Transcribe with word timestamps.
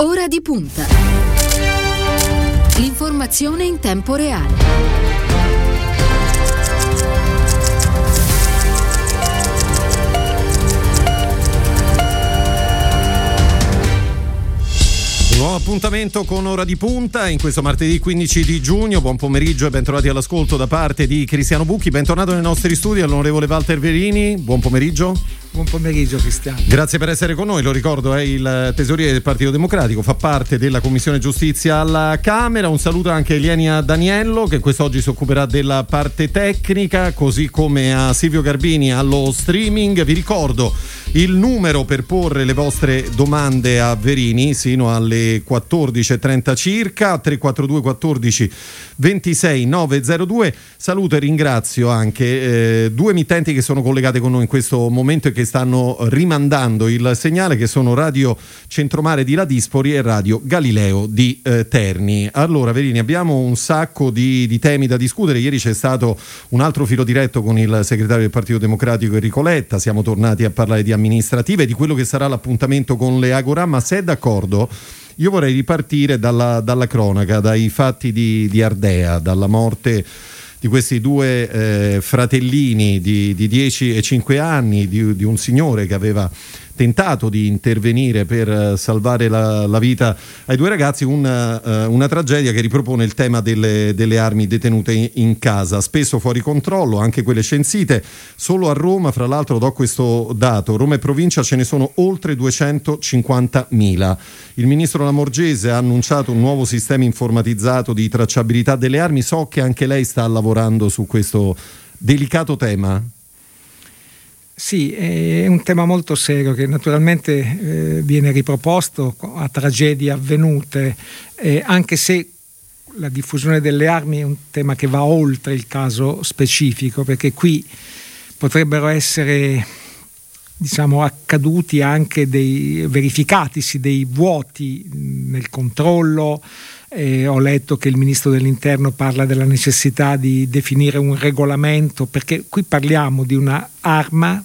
Ora 0.00 0.28
di 0.28 0.40
punta. 0.40 0.86
L'informazione 2.76 3.64
in 3.64 3.80
tempo 3.80 4.14
reale. 4.14 4.54
Nuovo 15.36 15.56
appuntamento 15.56 16.22
con 16.22 16.46
Ora 16.46 16.64
di 16.64 16.76
Punta 16.76 17.28
in 17.28 17.40
questo 17.40 17.62
martedì 17.62 17.98
15 17.98 18.44
di 18.44 18.62
giugno. 18.62 19.00
Buon 19.00 19.16
pomeriggio 19.16 19.66
e 19.66 19.70
bentrovati 19.70 20.08
all'ascolto 20.08 20.56
da 20.56 20.68
parte 20.68 21.08
di 21.08 21.24
Cristiano 21.24 21.64
Bucchi. 21.64 21.90
Bentornato 21.90 22.32
nei 22.32 22.42
nostri 22.42 22.76
studi 22.76 23.00
all'onorevole 23.00 23.46
Walter 23.46 23.80
Verini. 23.80 24.36
Buon 24.36 24.60
pomeriggio. 24.60 25.16
Buon 25.50 25.64
pomeriggio 25.64 26.18
Cristiano. 26.18 26.60
Grazie 26.66 26.98
per 26.98 27.08
essere 27.08 27.34
con 27.34 27.46
noi, 27.46 27.62
lo 27.62 27.72
ricordo 27.72 28.14
è 28.14 28.20
il 28.20 28.72
tesoriere 28.76 29.12
del 29.12 29.22
Partito 29.22 29.50
Democratico, 29.50 30.02
fa 30.02 30.14
parte 30.14 30.58
della 30.58 30.80
Commissione 30.80 31.18
Giustizia 31.18 31.78
alla 31.78 32.18
Camera, 32.22 32.68
un 32.68 32.78
saluto 32.78 33.10
anche 33.10 33.32
a 33.32 33.36
Elienia 33.36 33.80
Daniello 33.80 34.46
che 34.46 34.58
quest'oggi 34.60 35.00
si 35.00 35.08
occuperà 35.08 35.46
della 35.46 35.84
parte 35.84 36.30
tecnica, 36.30 37.12
così 37.12 37.48
come 37.48 37.94
a 37.94 38.12
Silvio 38.12 38.42
Garbini 38.42 38.92
allo 38.92 39.32
streaming. 39.32 40.04
Vi 40.04 40.12
ricordo 40.12 40.72
il 41.12 41.32
numero 41.32 41.84
per 41.84 42.04
porre 42.04 42.44
le 42.44 42.52
vostre 42.52 43.08
domande 43.14 43.80
a 43.80 43.96
Verini 43.96 44.54
sino 44.54 44.94
alle 44.94 45.42
14.30 45.48 46.54
circa, 46.54 47.18
342 47.18 47.80
14 47.80 48.52
26 48.96 49.64
902. 49.64 50.54
Saluto 50.76 51.16
e 51.16 51.18
ringrazio 51.18 51.88
anche 51.88 52.84
eh, 52.84 52.90
due 52.92 53.10
emittenti 53.12 53.54
che 53.54 53.62
sono 53.62 53.82
collegate 53.82 54.20
con 54.20 54.32
noi 54.32 54.42
in 54.42 54.48
questo 54.48 54.88
momento 54.88 55.28
e 55.28 55.32
che 55.32 55.37
stanno 55.44 55.96
rimandando 56.08 56.88
il 56.88 57.12
segnale 57.14 57.56
che 57.56 57.66
sono 57.66 57.94
Radio 57.94 58.36
Centromare 58.66 59.24
di 59.24 59.34
Ladispoli 59.34 59.94
e 59.94 60.02
Radio 60.02 60.40
Galileo 60.42 61.06
di 61.06 61.40
eh, 61.42 61.68
Terni. 61.68 62.28
Allora 62.32 62.72
Verini 62.72 62.98
abbiamo 62.98 63.38
un 63.38 63.56
sacco 63.56 64.10
di, 64.10 64.46
di, 64.46 64.58
temi 64.58 64.86
da 64.86 64.96
discutere, 64.96 65.38
ieri 65.38 65.58
c'è 65.58 65.74
stato 65.74 66.18
un 66.50 66.60
altro 66.60 66.86
filo 66.86 67.04
diretto 67.04 67.42
con 67.42 67.58
il 67.58 67.80
segretario 67.82 68.22
del 68.22 68.30
Partito 68.30 68.58
Democratico 68.58 69.14
Enrico 69.14 69.42
Letta, 69.42 69.78
siamo 69.78 70.02
tornati 70.02 70.44
a 70.44 70.50
parlare 70.50 70.82
di 70.82 70.92
amministrative, 70.92 71.66
di 71.66 71.72
quello 71.72 71.94
che 71.94 72.04
sarà 72.04 72.28
l'appuntamento 72.28 72.96
con 72.96 73.18
le 73.18 73.32
Agora, 73.32 73.66
ma 73.66 73.80
se 73.80 73.98
è 73.98 74.02
d'accordo 74.02 74.68
io 75.16 75.30
vorrei 75.30 75.52
ripartire 75.52 76.18
dalla, 76.18 76.60
dalla 76.60 76.86
cronaca, 76.86 77.40
dai 77.40 77.68
fatti 77.68 78.12
di, 78.12 78.48
di 78.48 78.62
Ardea, 78.62 79.18
dalla 79.18 79.46
morte 79.46 80.04
di 80.60 80.66
questi 80.68 81.00
due 81.00 81.48
eh, 81.48 82.00
fratellini 82.00 83.00
di, 83.00 83.34
di 83.34 83.46
10 83.46 83.96
e 83.96 84.02
5 84.02 84.38
anni, 84.38 84.88
di, 84.88 85.14
di 85.14 85.24
un 85.24 85.36
signore 85.36 85.86
che 85.86 85.94
aveva 85.94 86.30
tentato 86.78 87.28
di 87.28 87.48
intervenire 87.48 88.24
per 88.24 88.48
eh, 88.48 88.76
salvare 88.76 89.26
la, 89.26 89.66
la 89.66 89.80
vita 89.80 90.16
ai 90.44 90.56
due 90.56 90.68
ragazzi, 90.68 91.02
una, 91.02 91.86
uh, 91.86 91.92
una, 91.92 92.06
tragedia 92.06 92.52
che 92.52 92.60
ripropone 92.60 93.02
il 93.02 93.14
tema 93.14 93.40
delle, 93.40 93.94
delle 93.96 94.16
armi 94.16 94.46
detenute 94.46 94.92
in, 94.92 95.10
in, 95.14 95.38
casa, 95.40 95.80
spesso 95.80 96.20
fuori 96.20 96.40
controllo, 96.40 96.98
anche 96.98 97.24
quelle 97.24 97.42
censite. 97.42 98.00
Solo 98.36 98.70
a 98.70 98.74
Roma, 98.74 99.10
fra 99.10 99.26
l'altro, 99.26 99.58
do 99.58 99.72
questo 99.72 100.32
dato, 100.36 100.76
Roma 100.76 100.94
e 100.94 100.98
provincia 101.00 101.42
ce 101.42 101.56
ne 101.56 101.64
sono 101.64 101.90
oltre 101.96 102.34
250.000. 102.34 104.16
Il 104.54 104.66
ministro 104.68 105.04
Lamorgese 105.04 105.72
ha 105.72 105.78
annunciato 105.78 106.30
un 106.30 106.38
nuovo 106.38 106.64
sistema 106.64 107.02
informatizzato 107.02 107.92
di 107.92 108.08
tracciabilità 108.08 108.76
delle 108.76 109.00
armi, 109.00 109.20
so 109.22 109.48
che 109.48 109.60
anche 109.60 109.86
lei 109.86 110.04
sta 110.04 110.24
lavorando 110.28 110.88
su 110.88 111.06
questo 111.08 111.56
delicato 111.98 112.56
tema. 112.56 113.02
Sì, 114.60 114.92
è 114.92 115.46
un 115.46 115.62
tema 115.62 115.84
molto 115.84 116.16
serio 116.16 116.52
che 116.52 116.66
naturalmente 116.66 117.38
eh, 117.38 118.02
viene 118.02 118.32
riproposto 118.32 119.14
a 119.36 119.48
tragedie 119.48 120.10
avvenute, 120.10 120.96
eh, 121.36 121.62
anche 121.64 121.94
se 121.94 122.28
la 122.96 123.08
diffusione 123.08 123.60
delle 123.60 123.86
armi 123.86 124.18
è 124.18 124.24
un 124.24 124.34
tema 124.50 124.74
che 124.74 124.88
va 124.88 125.04
oltre 125.04 125.54
il 125.54 125.68
caso 125.68 126.24
specifico, 126.24 127.04
perché 127.04 127.32
qui 127.32 127.64
potrebbero 128.36 128.88
essere 128.88 129.64
diciamo, 130.56 131.04
accaduti 131.04 131.80
anche 131.80 132.28
dei 132.28 132.84
verificatisi 132.88 133.78
dei 133.78 134.04
vuoti 134.04 134.84
nel 134.92 135.50
controllo. 135.50 136.42
Eh, 136.88 137.28
ho 137.28 137.38
letto 137.38 137.76
che 137.76 137.88
il 137.88 137.96
ministro 137.96 138.32
dell'interno 138.32 138.90
parla 138.90 139.24
della 139.24 139.44
necessità 139.44 140.16
di 140.16 140.48
definire 140.48 140.98
un 140.98 141.16
regolamento, 141.16 142.06
perché 142.06 142.46
qui 142.48 142.64
parliamo 142.64 143.22
di 143.22 143.36
un'arma 143.36 144.42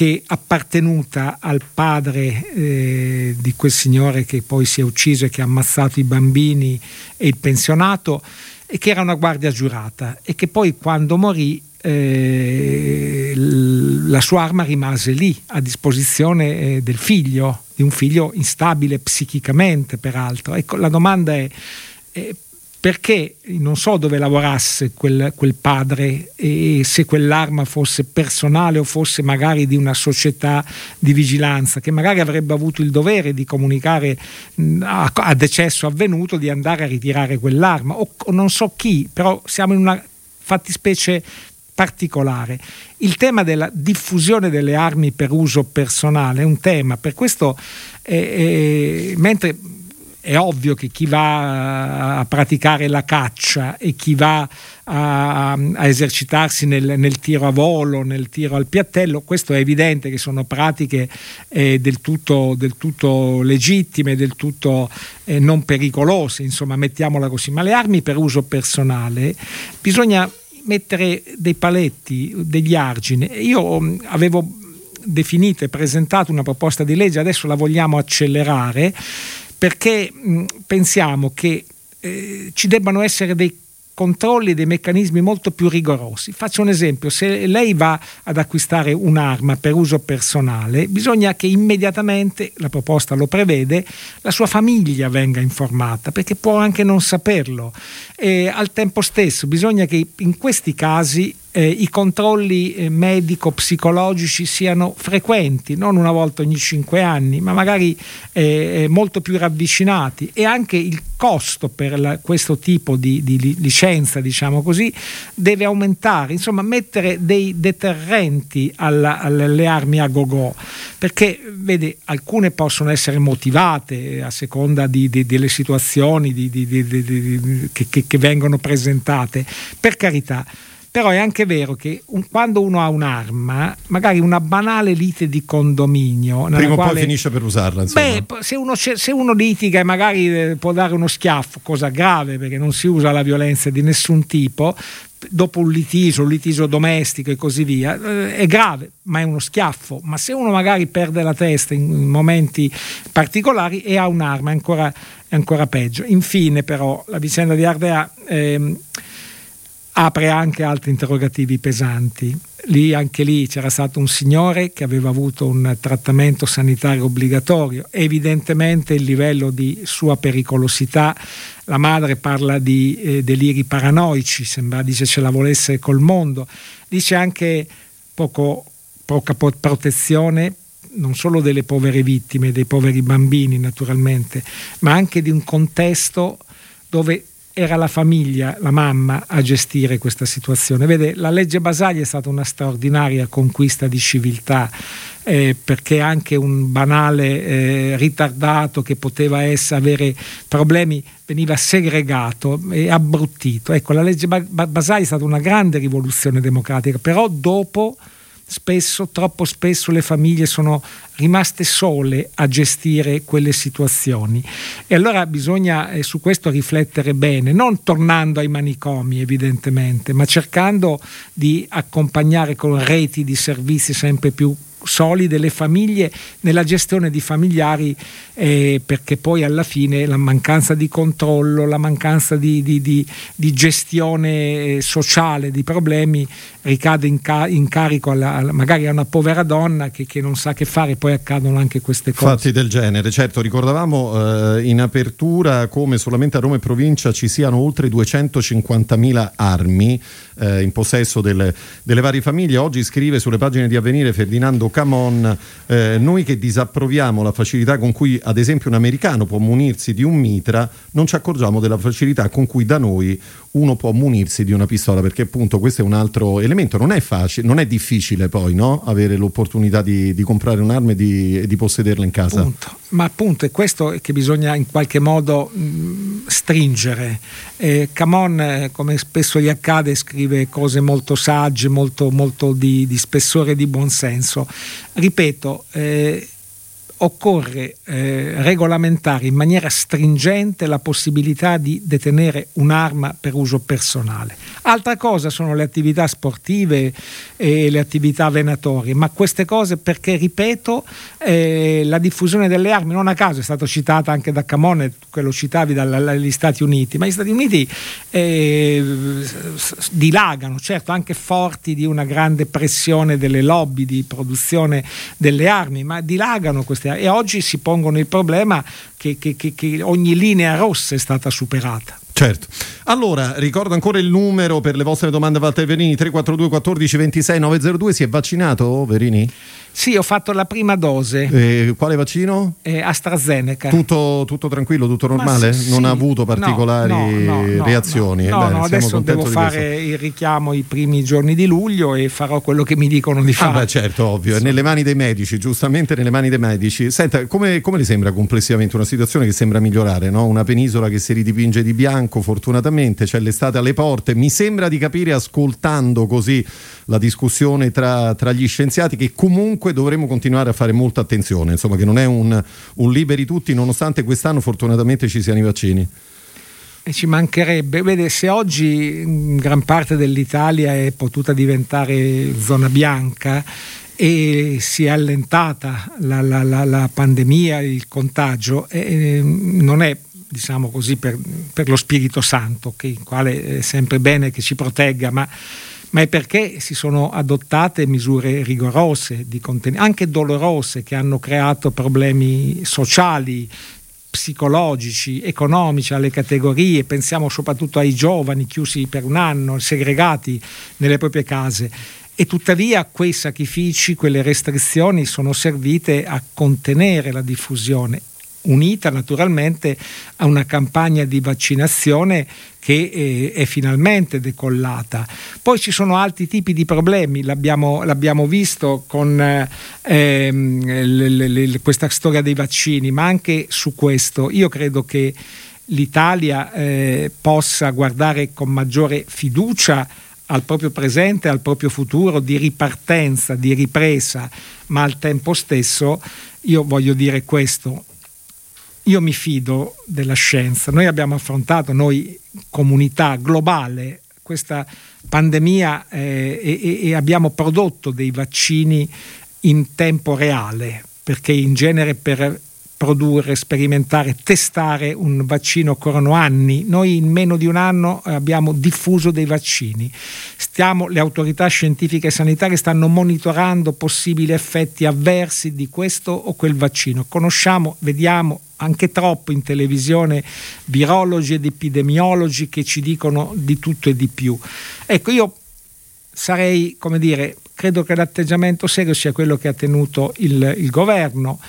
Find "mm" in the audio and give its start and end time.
73.80-73.98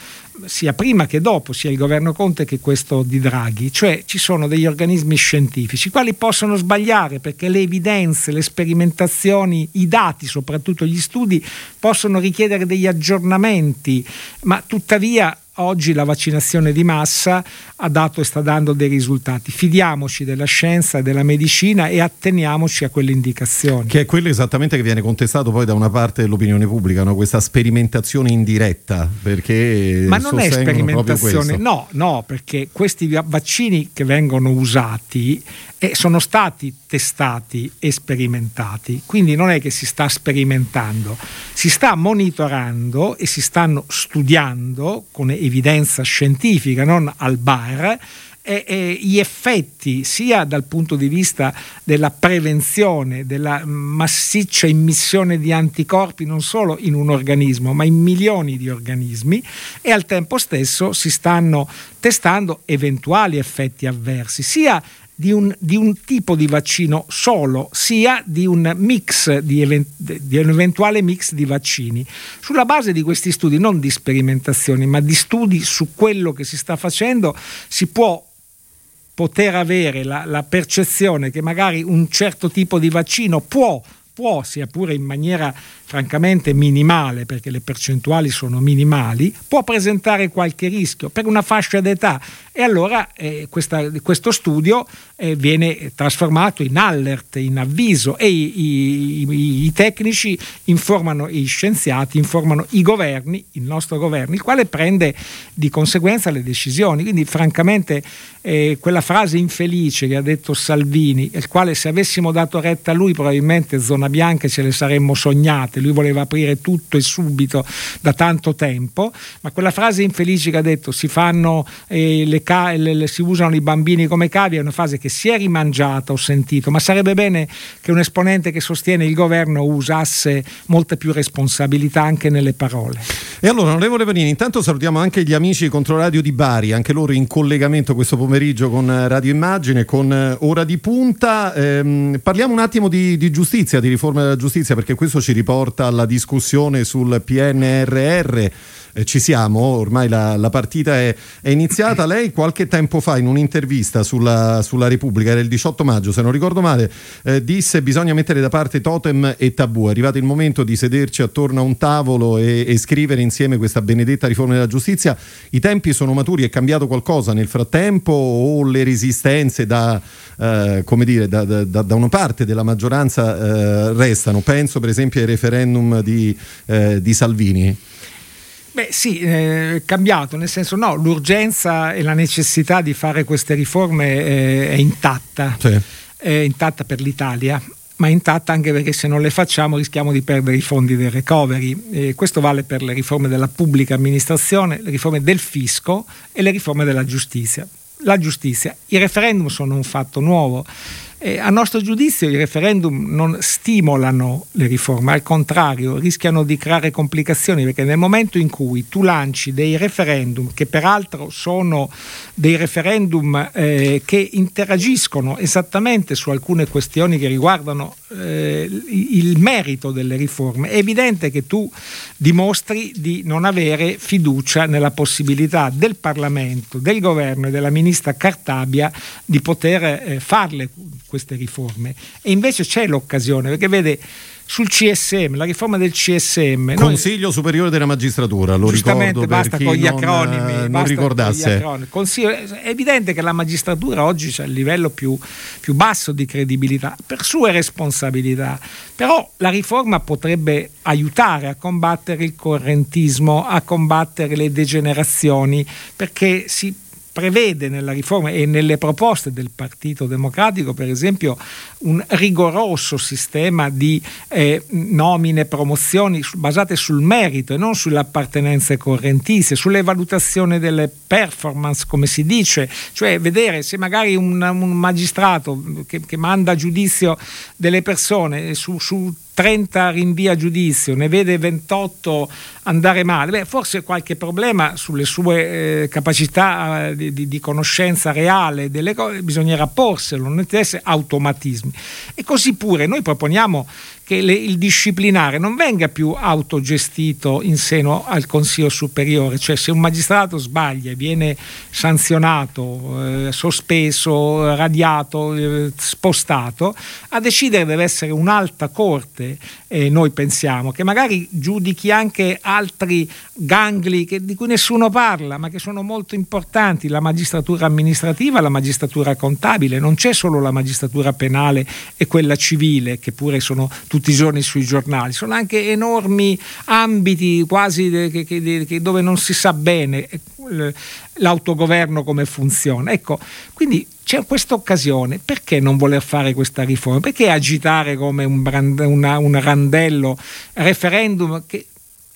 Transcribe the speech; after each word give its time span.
sia 0.45 0.71
prima 0.71 1.07
che 1.07 1.19
dopo, 1.19 1.51
sia 1.51 1.69
il 1.69 1.75
governo 1.75 2.13
Conte 2.13 2.45
che 2.45 2.61
questo 2.61 3.03
di 3.03 3.19
Draghi, 3.19 3.73
cioè 3.73 4.03
ci 4.05 4.17
sono 4.17 4.47
degli 4.47 4.65
organismi 4.65 5.17
scientifici, 5.17 5.89
i 5.89 5.91
quali 5.91 6.13
possono 6.13 6.55
sbagliare 6.55 7.19
perché 7.19 7.49
le 7.49 7.59
evidenze, 7.59 8.31
le 8.31 8.41
sperimentazioni, 8.41 9.67
i 9.73 9.89
dati, 9.89 10.25
soprattutto 10.25 10.85
gli 10.85 10.99
studi, 10.99 11.45
possono 11.77 12.19
richiedere 12.19 12.65
degli 12.65 12.87
aggiornamenti, 12.87 14.05
ma 14.43 14.63
tuttavia 14.65 15.37
oggi 15.62 15.94
la 15.94 16.03
vaccinazione 16.03 16.72
di 16.72 16.84
massa 16.84 17.44
ha 17.75 17.89
dato 17.89 18.22
e 18.22 18.24
sta 18.24 18.41
dando 18.41 18.74
dei 18.74 18.88
risultati. 18.88 19.51
Fidiamoci 19.51 20.24
della 20.24 20.46
scienza 20.46 21.00
e 21.00 21.01
della 21.01 21.24
medicina 21.24 21.88
e 21.88 22.00
atteniamoci 22.00 22.84
a 22.84 22.89
quelle 22.89 23.12
indicazioni. 23.12 23.88
Che 23.88 24.01
è 24.01 24.06
quello 24.06 24.30
esattamente 24.30 24.75
che 24.75 24.84
viene 24.84 25.01
contestato 25.01 25.51
poi 25.51 25.65
da 25.65 25.74
una 25.74 25.89
parte 25.89 26.22
dell'opinione 26.22 26.65
pubblica, 26.68 27.03
no? 27.03 27.15
questa 27.15 27.39
sperimentazione 27.39 28.32
indiretta. 28.32 29.10
Perché 29.22 30.06
Ma 30.08 30.18
non 30.18 30.39
è 30.39 30.51
sperimentazione, 30.51 31.58
no, 31.58 31.88
no, 31.91 32.24
perché 32.25 32.70
questi 32.72 33.08
vaccini 33.08 33.89
che 33.94 34.03
vengono 34.03 34.50
usati 34.51 35.41
eh, 35.84 35.96
sono 35.96 36.20
stati 36.20 36.72
testati 36.86 37.72
e 37.80 37.91
sperimentati, 37.91 39.01
quindi 39.03 39.36
non 39.36 39.50
è 39.50 39.60
che 39.60 39.72
si 39.72 39.88
sta 39.88 40.08
sperimentando, 40.08 41.18
si 41.53 41.72
sta 41.72 41.96
monitorando 41.96 43.18
e 43.18 43.25
si 43.25 43.41
stanno 43.41 43.86
studiando 43.88 45.06
con 45.10 45.32
evidenza 45.32 45.50
scientifica, 46.03 46.86
non 46.86 47.12
al 47.17 47.38
bar, 47.38 48.00
e, 48.43 48.63
e 48.67 49.00
gli 49.00 49.20
effetti 49.20 50.03
sia 50.03 50.43
dal 50.46 50.63
punto 50.63 50.96
di 50.96 51.08
vista 51.08 51.53
della 51.84 52.10
prevenzione, 52.10 53.25
della 53.25 53.63
massiccia 53.65 54.65
immissione 54.65 55.38
di 55.38 55.51
anticorpi 55.51 56.25
non 56.25 56.41
solo 56.41 56.77
in 56.79 56.96
un 56.96 57.10
organismo 57.10 57.74
ma 57.74 57.84
in 57.84 58.01
milioni 58.01 58.58
di 58.58 58.70
organismi 58.70 59.43
e 59.81 59.91
al 59.91 60.05
tempo 60.05 60.39
stesso 60.39 60.91
si 60.91 61.12
stanno 61.12 61.70
testando 62.00 62.62
eventuali 62.65 63.38
effetti 63.38 63.86
avversi 63.86 64.41
sia 64.41 64.81
di 65.21 65.31
un, 65.31 65.55
di 65.59 65.75
un, 65.75 65.93
tipo 66.03 66.35
di 66.35 66.47
vaccino 66.47 67.05
solo, 67.07 67.69
sia 67.71 68.23
di 68.25 68.47
un 68.47 68.73
mix, 68.75 69.37
di, 69.37 69.61
event, 69.61 69.87
di, 69.95 70.37
un 70.37 70.49
eventuale 70.49 71.03
mix 71.03 71.33
di 71.33 71.45
vaccini. 71.45 72.03
Sulla 72.39 72.65
base 72.65 72.91
di 72.91 73.03
questi 73.03 73.31
studi, 73.31 73.59
non 73.59 73.79
di 73.79 73.91
sperimentazioni, 73.91 74.87
ma 74.87 74.99
di 74.99 75.13
studi 75.13 75.59
su 75.59 75.89
quello 75.93 76.33
che 76.33 76.43
si 76.43 76.57
sta 76.57 76.75
facendo, 76.75 77.37
si 77.67 77.85
può 77.85 78.27
poter 79.13 79.53
avere 79.53 80.03
la, 80.03 80.25
la 80.25 80.41
percezione 80.41 81.29
che 81.29 81.43
magari 81.43 81.83
un 81.83 82.09
certo 82.09 82.49
tipo 82.49 82.79
di 82.79 82.89
vaccino 82.89 83.41
può 83.41 83.79
può, 84.13 84.44
sia 84.44 84.68
pure 84.68 84.94
in 84.94 85.03
maniera 85.03 85.53
francamente 85.53 86.53
minimale, 86.53 87.25
perché 87.25 87.50
le 87.50 87.62
percentuali 87.62 88.30
sono 88.30 88.60
minimali, 88.60 89.36
può 89.48 89.63
presentare 89.63 90.30
qualche 90.30 90.68
rischio 90.68 91.10
per 91.10 91.25
una 91.25 91.41
fascia 91.41 91.82
d'età 91.82 92.20
e 92.53 92.62
allora 92.63 93.13
eh, 93.13 93.48
questa, 93.50 93.89
questo 94.01 94.32
studio 94.32 94.86
eh, 95.15 95.36
viene 95.36 95.91
trasformato 95.96 96.63
in 96.63 96.77
alert, 96.77 97.38
in 97.38 97.58
avviso 97.58 98.18
e 98.18 98.30
i, 98.30 99.24
i, 99.24 99.65
i, 99.65 99.72
tecnici 99.72 100.38
informano 100.65 101.30
i 101.30 101.46
scienziati, 101.46 102.18
informano 102.18 102.65
i 102.72 102.82
governi, 102.82 103.44
il 103.51 103.63
nostro 103.63 103.98
governo, 103.98 104.34
il 104.34 104.41
quale 104.41 104.65
prende 104.65 105.15
di 105.53 105.70
conseguenza 105.70 106.30
le 106.30 106.44
decisioni. 106.44 107.03
Quindi 107.03 107.24
francamente 107.24 108.03
eh, 108.41 108.77
quella 108.80 109.01
frase 109.01 109.38
infelice 109.38 110.08
che 110.08 110.15
ha 110.15 110.22
detto 110.22 110.53
Salvini, 110.53 111.32
il 111.34 111.48
quale 111.48 111.74
se 111.74 111.88
avessimo 111.88 112.32
dato 112.32 112.60
retta 112.60 112.91
a 112.91 112.94
lui 112.94 113.13
probabilmente 113.13 113.80
zona 113.80 114.00
bianca 114.10 114.48
ce 114.48 114.62
le 114.62 114.72
saremmo 114.72 115.13
sognate, 115.13 115.79
lui 115.79 115.91
voleva 115.91 116.22
aprire 116.22 116.62
tutto 116.62 116.98
e 116.98 117.01
subito 117.01 117.65
da 118.01 118.13
tanto 118.13 118.55
tempo, 118.55 119.12
ma 119.41 119.51
quella 119.51 119.72
frase 119.72 120.03
infelice 120.03 120.51
che 120.51 120.58
ha 120.58 120.62
detto 120.62 120.91
si 120.91 121.08
fanno 121.08 121.65
eh, 121.88 122.24
le, 122.25 122.43
ca- 122.43 122.74
le, 122.74 122.93
le, 122.93 123.08
si 123.08 123.22
usano 123.22 123.55
i 123.55 123.62
bambini 123.62 124.08
come 124.08 124.29
cavi 124.29 124.58
è 124.58 124.60
una 124.60 124.72
frase 124.72 124.98
che 124.98 125.10
si 125.10 125.29
è 125.29 125.38
rimangiata, 125.38 126.12
ho 126.12 126.17
sentito, 126.17 126.72
ma 126.72 126.79
sarebbe 126.79 127.13
bene 127.13 127.48
che 127.79 127.91
un 127.91 128.00
esponente 128.00 128.51
che 128.51 128.60
sostiene 128.60 129.05
il 129.05 129.13
governo 129.13 129.63
usasse 129.63 130.43
molte 130.67 130.98
più 130.98 131.12
responsabilità 131.12 132.03
anche 132.03 132.29
nelle 132.29 132.53
parole. 132.53 133.00
E 133.39 133.48
allora, 133.48 133.72
onorevole 133.72 134.03
Vanini, 134.03 134.29
intanto 134.29 134.62
salutiamo 134.62 135.00
anche 135.00 135.24
gli 135.24 135.34
amici 135.34 135.67
Controradio 135.70 136.22
di 136.22 136.31
Bari, 136.31 136.74
anche 136.74 136.93
loro 136.93 137.12
in 137.12 137.27
collegamento 137.27 137.96
questo 137.96 138.17
pomeriggio 138.17 138.29
pomeriggio 138.31 138.70
con 138.70 139.08
Radio 139.08 139.31
Immagine, 139.31 139.86
con 139.86 140.12
eh, 140.12 140.38
Ora 140.39 140.63
di 140.63 140.77
Punta. 140.77 141.53
Ehm, 141.53 142.20
parliamo 142.24 142.53
un 142.53 142.60
attimo 142.60 142.88
di, 142.88 143.17
di, 143.17 143.29
giustizia, 143.29 143.79
di 143.79 143.89
riforma 143.91 144.21
della 144.21 144.36
giustizia, 144.36 144.75
perché 144.75 144.95
questo 144.95 145.21
ci 145.21 145.31
riporta 145.31 145.86
alla 145.86 146.05
discussione 146.05 146.83
sul 146.83 147.21
PNRR 147.24 148.45
eh, 148.93 149.05
ci 149.05 149.19
siamo, 149.19 149.60
ormai 149.60 150.10
la, 150.10 150.36
la 150.36 150.50
partita 150.50 150.95
è, 150.95 151.15
è, 151.41 151.50
iniziata. 151.50 152.05
Lei 152.05 152.31
qualche 152.31 152.67
tempo 152.67 153.00
fa 153.00 153.17
in 153.17 153.27
un'intervista 153.27 154.03
sulla, 154.03 154.62
sulla, 154.62 154.88
Repubblica, 154.88 155.31
era 155.31 155.39
il 155.39 155.48
18 155.48 155.83
maggio 155.83 156.12
se 156.12 156.21
non 156.21 156.31
ricordo 156.31 156.62
male, 156.62 156.91
eh, 157.24 157.43
disse 157.43 157.81
bisogna 157.81 158.13
mettere 158.13 158.41
da 158.41 158.50
parte 158.50 158.81
totem 158.81 159.36
e 159.38 159.53
tabù, 159.53 159.88
è 159.88 159.89
arrivato 159.91 160.17
il 160.17 160.24
momento 160.24 160.63
di 160.63 160.75
sederci 160.75 161.21
attorno 161.21 161.62
a 161.62 161.63
un 161.63 161.77
tavolo 161.77 162.38
e, 162.38 162.65
e 162.67 162.77
scrivere 162.77 163.21
insieme 163.21 163.57
questa 163.57 163.81
benedetta 163.81 164.27
riforma 164.27 164.53
della 164.53 164.67
giustizia. 164.67 165.17
I 165.51 165.60
tempi 165.60 165.93
sono 165.93 166.13
maturi, 166.13 166.43
è 166.43 166.50
cambiato 166.50 166.88
qualcosa 166.88 167.33
nel 167.33 167.48
frattempo 167.48 168.12
o 168.12 168.63
le 168.63 168.83
resistenze 168.83 169.65
da, 169.65 170.01
eh, 170.39 170.81
come 170.86 171.05
dire, 171.05 171.27
da, 171.27 171.43
da, 171.43 171.63
da, 171.63 171.95
una 171.95 172.10
parte 172.10 172.45
della 172.45 172.63
maggioranza 172.63 173.38
eh, 173.38 173.93
restano? 173.93 174.41
Penso 174.41 174.79
per 174.79 174.89
esempio 174.89 175.19
ai 175.19 175.25
referendum 175.25 176.01
di, 176.01 176.36
eh, 176.65 177.01
di 177.01 177.13
Salvini. 177.13 177.77
Beh 178.73 178.87
sì, 178.91 179.19
eh, 179.19 179.75
è 179.75 179.85
cambiato, 179.85 180.37
nel 180.37 180.47
senso 180.47 180.77
no, 180.77 180.95
l'urgenza 180.95 181.93
e 181.93 182.01
la 182.03 182.13
necessità 182.13 182.81
di 182.81 182.93
fare 182.93 183.25
queste 183.25 183.53
riforme 183.53 184.05
è, 184.05 184.69
è 184.69 184.75
intatta, 184.75 185.57
sì. 185.59 185.77
è 186.17 186.29
intatta 186.29 186.85
per 186.85 187.01
l'Italia, 187.01 187.61
ma 187.97 188.07
è 188.07 188.11
intatta 188.11 188.53
anche 188.53 188.71
perché 188.71 188.93
se 188.93 189.09
non 189.09 189.21
le 189.21 189.29
facciamo 189.29 189.75
rischiamo 189.75 190.13
di 190.13 190.21
perdere 190.21 190.55
i 190.55 190.61
fondi 190.61 190.95
del 190.95 191.11
recovery. 191.11 191.89
E 191.91 192.15
questo 192.15 192.39
vale 192.39 192.63
per 192.63 192.81
le 192.81 192.93
riforme 192.93 193.27
della 193.27 193.49
pubblica 193.49 193.93
amministrazione, 193.95 194.79
le 194.81 194.89
riforme 194.89 195.21
del 195.21 195.39
fisco 195.39 196.05
e 196.31 196.41
le 196.41 196.51
riforme 196.51 196.85
della 196.85 197.03
giustizia. 197.03 197.67
La 198.03 198.17
giustizia, 198.17 198.75
i 198.87 198.97
referendum 198.97 199.47
sono 199.47 199.75
un 199.75 199.83
fatto 199.83 200.21
nuovo 200.21 200.65
e 201.23 201.37
a 201.37 201.51
nostro 201.51 201.81
giudizio 201.81 202.27
i 202.27 202.35
referendum 202.35 203.13
non 203.13 203.37
stimolano 203.41 204.47
le 204.53 204.65
riforme, 204.65 205.13
al 205.13 205.21
contrario 205.21 205.97
rischiano 205.97 206.41
di 206.41 206.57
creare 206.57 206.89
complicazioni 206.89 207.63
perché 207.63 207.83
nel 207.83 207.97
momento 207.97 208.39
in 208.39 208.49
cui 208.49 208.87
tu 208.89 209.03
lanci 209.03 209.53
dei 209.53 209.77
referendum, 209.77 210.51
che 210.51 210.65
peraltro 210.65 211.29
sono 211.29 211.91
dei 212.33 212.55
referendum 212.55 213.51
eh, 213.53 214.01
che 214.03 214.29
interagiscono 214.31 215.37
esattamente 215.37 216.15
su 216.15 216.31
alcune 216.31 216.65
questioni 216.65 217.19
che 217.19 217.27
riguardano 217.27 217.95
eh, 218.17 218.67
il 218.89 219.37
merito 219.37 219.91
delle 219.91 220.15
riforme, 220.15 220.69
è 220.69 220.77
evidente 220.77 221.29
che 221.29 221.45
tu 221.45 221.71
dimostri 222.17 222.93
di 222.95 223.21
non 223.25 223.45
avere 223.45 223.97
fiducia 223.99 224.65
nella 224.65 224.89
possibilità 224.89 225.71
del 225.71 225.97
Parlamento, 225.97 226.79
del 226.79 226.99
governo 226.99 227.45
e 227.45 227.51
della 227.51 227.69
ministra 227.69 228.15
Cartabia 228.15 228.91
di 229.23 229.39
poter 229.39 229.83
eh, 229.83 230.19
farle 230.19 230.67
queste 231.12 231.36
riforme. 231.36 231.94
E 232.22 232.32
invece 232.32 232.63
c'è 232.63 232.88
l'occasione, 232.88 233.50
perché 233.50 233.68
vede, 233.68 234.00
sul 234.46 234.70
CSM, 234.70 235.36
la 235.36 235.44
riforma 235.44 235.77
del 235.77 235.91
CSM. 235.91 236.75
Consiglio 236.75 237.24
Noi, 237.24 237.34
Superiore 237.34 237.70
della 237.70 237.86
Magistratura, 237.86 238.56
lo 238.56 238.70
ricordo 238.70 239.25
basta 239.25 239.58
per 239.58 239.65
con 239.65 239.75
gli 239.75 239.84
non, 239.84 239.98
acronimi. 239.98 240.63
Eh, 240.63 240.68
non 240.70 240.86
ricordasse. 240.86 241.65
Consiglio, 241.89 242.30
è 242.30 242.62
evidente 242.63 243.12
che 243.13 243.22
la 243.22 243.34
magistratura 243.34 244.06
oggi 244.06 244.30
c'è 244.30 244.46
il 244.46 244.53
livello 244.53 244.89
più, 244.89 245.18
più 245.60 245.74
basso 245.74 246.13
di 246.13 246.25
credibilità 246.25 246.96
per 247.06 247.24
sue 247.25 247.51
responsabilità, 247.51 248.58
però 248.96 249.30
la 249.38 249.50
riforma 249.50 250.00
potrebbe 250.00 250.70
aiutare 250.84 251.50
a 251.50 251.56
combattere 251.56 252.24
il 252.24 252.36
correntismo, 252.36 253.46
a 253.46 253.60
combattere 253.62 254.38
le 254.38 254.51
degenerazioni, 254.51 255.65
perché 255.96 256.46
si 256.48 256.74
prevede 257.12 257.68
nella 257.68 257.91
riforma 257.91 258.30
e 258.30 258.46
nelle 258.46 258.77
proposte 258.77 259.32
del 259.32 259.50
Partito 259.53 260.06
Democratico, 260.06 260.74
per 260.74 260.89
esempio, 260.89 261.38
un 261.80 262.03
rigoroso 262.08 262.98
sistema 262.98 263.70
di 263.70 264.01
eh, 264.30 264.63
nomine 264.70 265.46
promozioni 265.46 266.22
basate 266.36 266.75
sul 266.75 267.01
merito 267.01 267.53
e 267.53 267.58
non 267.58 267.75
sulle 267.75 268.00
appartenenze 268.00 268.77
correntizie, 268.77 269.56
sulle 269.56 269.82
valutazioni 269.82 270.60
delle 270.60 270.89
performance, 271.08 271.86
come 271.88 272.08
si 272.08 272.25
dice, 272.25 272.70
cioè 272.94 273.20
vedere 273.20 273.62
se 273.62 273.77
magari 273.77 274.15
un, 274.15 274.41
un 274.41 274.72
magistrato 274.72 275.84
che, 275.88 276.00
che, 276.06 276.18
manda 276.18 276.53
a 276.53 276.56
giudizio 276.56 277.18
delle 277.56 277.82
persone 277.82 278.53
su, 278.53 278.80
su 278.80 279.13
30 279.33 279.89
rinvia 279.91 280.35
giudizio, 280.35 280.95
ne 280.95 281.07
vede 281.07 281.38
28 281.38 282.29
andare 282.63 283.03
male, 283.03 283.31
beh, 283.31 283.45
forse 283.45 283.81
qualche 283.81 284.15
problema 284.15 284.75
sulle 284.75 285.05
sue 285.05 285.83
eh, 285.83 285.88
capacità 285.88 286.88
eh, 286.89 286.95
di, 286.95 287.27
di, 287.27 287.39
conoscenza 287.39 288.11
reale 288.11 288.69
delle 288.69 288.93
cose 288.93 289.23
bisognerà 289.23 289.67
porselo, 289.67 290.27
non 290.27 290.45
essere 290.50 290.81
automatismi. 290.85 291.71
E 292.13 292.23
così 292.23 292.55
pure 292.55 292.85
noi 292.88 293.01
proponiamo 293.01 293.67
che 294.12 294.20
le, 294.20 294.34
il 294.34 294.58
disciplinare 294.58 295.38
non 295.38 295.56
venga 295.56 295.88
più 295.88 296.13
autogestito 296.18 297.41
in 297.41 297.56
seno 297.56 298.03
al 298.06 298.25
Consiglio 298.25 298.68
Superiore, 298.68 299.38
cioè 299.38 299.56
se 299.56 299.72
un 299.72 299.80
magistrato 299.80 300.38
sbaglia 300.38 300.91
e 300.91 300.96
viene 300.96 301.38
sanzionato, 301.70 303.27
eh, 303.27 303.32
sospeso, 303.32 304.53
radiato, 304.53 305.34
eh, 305.34 305.72
spostato, 305.77 306.75
a 307.12 307.22
decidere 307.22 307.63
deve 307.63 307.84
essere 307.84 308.12
un'alta 308.12 308.68
corte, 308.68 309.38
eh, 309.70 309.89
noi 309.89 310.10
pensiamo, 310.10 310.74
che 310.74 310.84
magari 310.84 311.25
giudichi 311.32 311.89
anche 311.89 312.38
altri 312.41 313.10
gangli 313.32 314.06
che, 314.06 314.25
di 314.25 314.36
cui 314.36 314.48
nessuno 314.48 314.89
parla, 314.89 315.38
ma 315.38 315.48
che 315.48 315.58
sono 315.58 315.84
molto 315.84 316.15
importanti, 316.15 316.89
la 316.89 317.00
magistratura 317.00 317.65
amministrativa, 317.65 318.41
la 318.41 318.50
magistratura 318.50 319.15
contabile, 319.15 319.80
non 319.80 319.96
c'è 319.96 320.12
solo 320.13 320.41
la 320.41 320.51
magistratura 320.51 321.13
penale 321.13 321.65
e 321.96 322.08
quella 322.08 322.36
civile, 322.36 323.00
che 323.00 323.13
pure 323.13 323.39
sono 323.39 323.70
tutti 323.88 324.00
tutti 324.01 324.12
i 324.12 324.15
giorni 324.15 324.41
sui 324.41 324.63
giornali, 324.63 325.13
sono 325.13 325.36
anche 325.36 325.70
enormi 325.70 326.38
ambiti 326.65 327.46
quasi 327.48 327.89
de, 327.89 328.10
che, 328.10 328.25
che, 328.25 328.81
dove 328.81 329.01
non 329.01 329.15
si 329.17 329.31
sa 329.31 329.53
bene 329.53 330.10
eh, 330.10 330.74
l'autogoverno 331.13 332.03
come 332.03 332.25
funziona. 332.25 332.91
Ecco, 332.91 333.20
quindi 333.53 333.86
c'è 334.03 334.25
questa 334.25 334.55
occasione, 334.55 335.20
perché 335.24 335.60
non 335.60 335.77
voler 335.77 336.01
fare 336.01 336.34
questa 336.34 336.63
riforma? 336.63 337.00
Perché 337.00 337.29
agitare 337.29 337.96
come 337.96 338.24
un, 338.24 338.41
brand, 338.41 338.79
una, 338.79 339.20
un 339.20 339.39
randello 339.39 340.17
referendum 340.53 341.43
che 341.46 341.67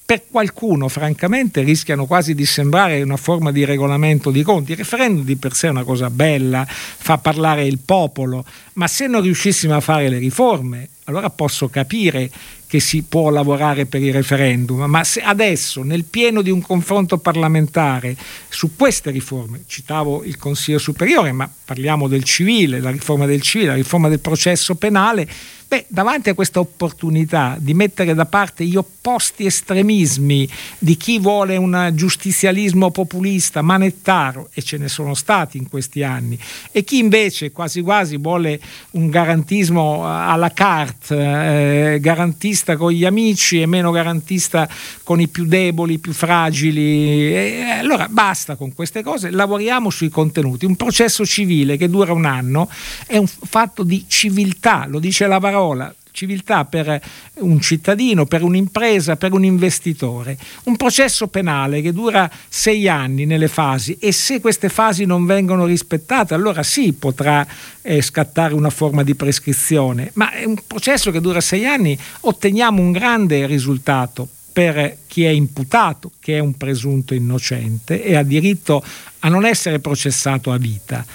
per 0.06 0.26
qualcuno 0.30 0.88
francamente 0.88 1.64
rischiano 1.64 2.06
quasi 2.06 2.36
di 2.36 2.46
sembrare 2.46 3.02
una 3.02 3.18
forma 3.18 3.52
di 3.52 3.66
regolamento 3.66 4.30
di 4.30 4.44
conti. 4.44 4.72
Il 4.72 4.78
referendum 4.78 5.26
di 5.26 5.36
per 5.36 5.56
sé 5.56 5.68
è 5.68 5.72
una 5.72 5.84
cosa 5.84 6.12
bella, 6.12 6.64
fa 6.68 7.18
parlare 7.18 7.66
il 7.66 7.80
popolo, 7.84 8.46
ma 8.74 8.88
se 8.88 9.08
non 9.08 9.22
riuscissimo 9.22 9.76
a 9.76 9.80
fare 9.80 10.08
le 10.08 10.20
riforme, 10.20 10.90
allora 11.06 11.32
posso 11.32 11.70
capire 11.70 12.30
che 12.68 12.80
si 12.80 13.04
può 13.04 13.30
lavorare 13.30 13.86
per 13.86 14.02
il 14.04 14.14
referendum, 14.14 14.84
ma 14.84 15.04
se 15.04 15.22
adesso 15.22 15.82
nel 15.82 16.04
pieno 16.04 16.42
di 16.42 16.50
un 16.50 16.62
confronto 16.62 17.18
parlamentare 17.18 18.16
su 18.50 18.76
queste 18.76 19.10
riforme, 19.12 19.62
citavo 19.66 20.24
il 20.24 20.38
Consiglio 20.38 20.78
Superiore, 20.78 21.32
ma 21.32 21.50
parliamo 21.66 22.08
del 22.08 22.24
civile, 22.24 22.80
la 22.80 22.90
riforma 22.90 23.26
del 23.26 23.42
civile, 23.42 23.70
la 23.70 23.76
riforma 23.76 24.10
del 24.10 24.20
processo 24.20 24.76
penale, 24.76 25.28
Beh, 25.76 25.88
davanti 25.90 26.30
a 26.30 26.34
questa 26.34 26.62
opportunità 26.62 27.58
di 27.60 27.74
mettere 27.74 28.14
da 28.14 28.26
parte 28.26 28.64
gli 28.64 28.78
opposti 28.78 29.46
estremismi 29.46 30.48
di 30.80 30.96
chi 30.96 31.20
vuole 31.20 31.58
un 31.58 31.92
giustizialismo 31.94 32.92
populista, 32.92 33.62
manettaro, 33.62 34.48
e 34.54 34.62
ce 34.62 34.78
ne 34.78 34.88
sono 34.88 35.14
stati 35.16 35.58
in 35.58 35.68
questi 35.68 36.02
anni, 36.02 36.40
e 36.72 36.86
chi 36.86 37.00
invece 37.00 37.52
quasi 37.52 37.82
quasi 37.82 38.16
vuole 38.16 38.58
un 38.92 39.10
garantismo 39.10 40.06
alla 40.06 40.54
carte, 40.54 41.96
eh, 41.96 42.00
garantista 42.00 42.78
con 42.78 42.92
gli 42.92 43.04
amici 43.04 43.60
e 43.60 43.66
meno 43.66 43.92
garantista 43.92 44.70
con 45.04 45.20
i 45.20 45.28
più 45.28 45.44
deboli, 45.44 45.98
più 45.98 46.14
fragili. 46.14 47.34
E 47.36 47.64
allora 47.80 48.08
basta 48.08 48.56
con 48.56 48.74
queste 48.74 49.04
cose, 49.04 49.30
lavoriamo 49.30 49.90
sui 49.90 50.08
contenuti. 50.08 50.66
Un 50.66 50.78
processo 50.78 51.26
civile 51.26 51.76
che 51.76 51.90
dura 51.90 52.14
un 52.14 52.24
anno 52.24 52.70
è 53.06 53.18
un 53.18 53.28
fatto 53.28 53.84
di 53.84 54.06
civiltà, 54.08 54.86
lo 54.88 55.00
dice 55.00 55.28
la 55.28 55.42
parola 55.42 55.64
parola 55.66 55.94
civiltà 56.12 56.64
per 56.64 57.02
un 57.40 57.60
cittadino, 57.60 58.26
per 58.26 58.42
un'impresa, 58.42 59.18
per 59.18 59.34
un 59.34 59.44
investitore. 59.44 60.38
Un 60.64 60.78
processo 60.78 61.28
penale 61.28 61.82
che 61.82 61.92
dura 61.92 62.32
sei 62.48 62.88
anni 62.88 63.26
nelle 63.26 63.50
fasi 63.50 63.98
e 64.00 64.14
se 64.14 64.40
queste 64.40 64.70
fasi 64.70 65.04
non 65.04 65.26
vengono 65.26 65.66
rispettate 65.66 66.34
allora 66.34 66.64
sì 66.64 66.94
potrà 66.94 67.46
eh, 67.82 68.02
scattare 68.02 68.54
una 68.54 68.70
forma 68.70 69.04
di 69.04 69.14
prescrizione, 69.14 70.12
ma 70.14 70.32
è 70.32 70.46
un 70.46 70.56
processo 70.66 71.12
che 71.12 71.20
dura 71.20 71.42
sei 71.42 71.66
anni 71.66 71.98
otteniamo 72.22 72.82
un 72.82 72.94
grande 72.94 73.46
risultato 73.46 74.26
per 74.54 75.00
chi 75.08 75.26
è 75.26 75.30
imputato, 75.30 76.12
che 76.22 76.38
è 76.38 76.40
un 76.40 76.56
presunto 76.56 77.14
innocente 77.14 78.02
e 78.02 78.16
ha 78.16 78.24
diritto 78.24 78.82
a 79.20 79.28
non 79.28 79.44
essere 79.44 79.80
processato 79.80 80.54
a 80.54 80.58
vita 80.58 81.06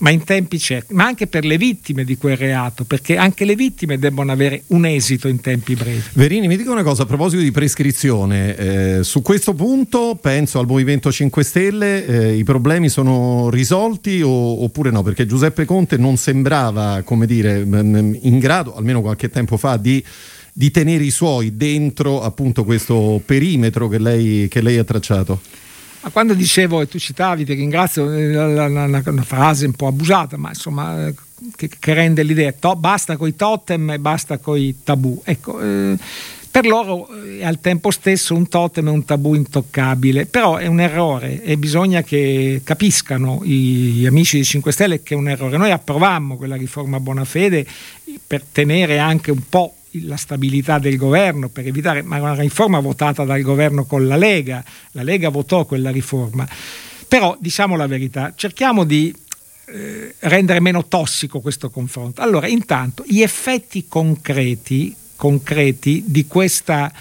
ma 0.00 0.10
in 0.10 0.24
tempi 0.24 0.58
certi, 0.58 0.94
ma 0.94 1.04
anche 1.04 1.26
per 1.26 1.44
le 1.44 1.56
vittime 1.56 2.04
di 2.04 2.16
quel 2.16 2.36
reato, 2.36 2.84
perché 2.84 3.16
anche 3.16 3.44
le 3.44 3.54
vittime 3.54 3.98
debbono 3.98 4.32
avere 4.32 4.62
un 4.68 4.84
esito 4.84 5.28
in 5.28 5.40
tempi 5.40 5.74
brevi. 5.74 6.02
Verini, 6.14 6.48
mi 6.48 6.56
dica 6.56 6.70
una 6.70 6.82
cosa 6.82 7.02
a 7.02 7.06
proposito 7.06 7.42
di 7.42 7.50
prescrizione. 7.50 8.56
Eh, 8.56 9.04
su 9.04 9.22
questo 9.22 9.54
punto 9.54 10.18
penso 10.20 10.58
al 10.58 10.66
Movimento 10.66 11.10
5 11.10 11.44
Stelle, 11.44 12.06
eh, 12.06 12.36
i 12.36 12.44
problemi 12.44 12.88
sono 12.88 13.50
risolti 13.50 14.22
o, 14.22 14.62
oppure 14.64 14.90
no? 14.90 15.02
Perché 15.02 15.26
Giuseppe 15.26 15.64
Conte 15.64 15.96
non 15.96 16.16
sembrava, 16.16 17.02
come 17.04 17.26
dire, 17.26 17.60
in 17.60 18.38
grado, 18.38 18.74
almeno 18.74 19.00
qualche 19.00 19.28
tempo 19.28 19.56
fa, 19.56 19.76
di 19.76 20.02
di 20.52 20.70
tenere 20.72 21.04
i 21.04 21.10
suoi 21.10 21.56
dentro 21.56 22.22
appunto 22.22 22.64
questo 22.64 23.22
perimetro 23.24 23.88
che 23.88 23.98
lei, 23.98 24.48
che 24.48 24.60
lei 24.60 24.78
ha 24.78 24.84
tracciato? 24.84 25.40
Ma 26.02 26.10
quando 26.10 26.34
dicevo, 26.34 26.80
e 26.80 26.88
tu 26.88 26.98
citavi, 26.98 27.44
ti 27.44 27.52
ringrazio, 27.52 28.04
una, 28.04 28.64
una, 28.64 29.02
una 29.04 29.22
frase 29.22 29.66
un 29.66 29.72
po' 29.72 29.86
abusata, 29.86 30.38
ma 30.38 30.48
insomma 30.48 31.06
eh, 31.06 31.14
che, 31.56 31.68
che 31.78 31.94
rende 31.94 32.22
l'idea, 32.22 32.52
to, 32.52 32.74
basta 32.76 33.16
coi 33.16 33.36
totem 33.36 33.90
e 33.90 33.98
basta 33.98 34.38
coi 34.38 34.76
tabù. 34.82 35.20
Ecco, 35.24 35.60
eh, 35.60 35.98
per 36.50 36.66
loro 36.66 37.08
è 37.38 37.44
al 37.44 37.60
tempo 37.60 37.92
stesso 37.92 38.34
un 38.34 38.48
totem 38.48 38.88
e 38.88 38.90
un 38.90 39.04
tabù 39.04 39.34
intoccabile, 39.34 40.26
però 40.26 40.56
è 40.56 40.66
un 40.66 40.80
errore 40.80 41.42
e 41.44 41.56
bisogna 41.56 42.02
che 42.02 42.62
capiscano 42.64 43.44
gli 43.44 44.04
amici 44.04 44.38
di 44.38 44.44
5 44.44 44.72
Stelle 44.72 45.02
che 45.02 45.14
è 45.14 45.16
un 45.16 45.28
errore. 45.28 45.58
Noi 45.58 45.70
approvammo 45.70 46.36
quella 46.36 46.56
riforma 46.56 46.98
buona 46.98 47.24
fede 47.24 47.64
per 48.26 48.42
tenere 48.50 48.98
anche 48.98 49.30
un 49.30 49.42
po' 49.48 49.74
la 50.02 50.16
stabilità 50.16 50.78
del 50.78 50.96
governo 50.96 51.48
per 51.48 51.66
evitare, 51.66 52.02
ma 52.02 52.20
una 52.20 52.34
riforma 52.34 52.80
votata 52.80 53.24
dal 53.24 53.42
governo 53.42 53.84
con 53.84 54.06
la 54.06 54.16
Lega, 54.16 54.64
la 54.92 55.02
Lega 55.02 55.28
votò 55.28 55.64
quella 55.64 55.90
riforma. 55.90 56.48
Però 57.08 57.36
diciamo 57.40 57.76
la 57.76 57.86
verità, 57.86 58.32
cerchiamo 58.36 58.84
di 58.84 59.14
eh, 59.66 60.14
rendere 60.20 60.60
meno 60.60 60.86
tossico 60.86 61.40
questo 61.40 61.70
confronto. 61.70 62.22
Allora, 62.22 62.46
intanto, 62.46 63.04
gli 63.06 63.20
effetti 63.20 63.86
concreti, 63.88 64.94
concreti 65.16 66.04
di 66.06 66.26
questa 66.26 66.92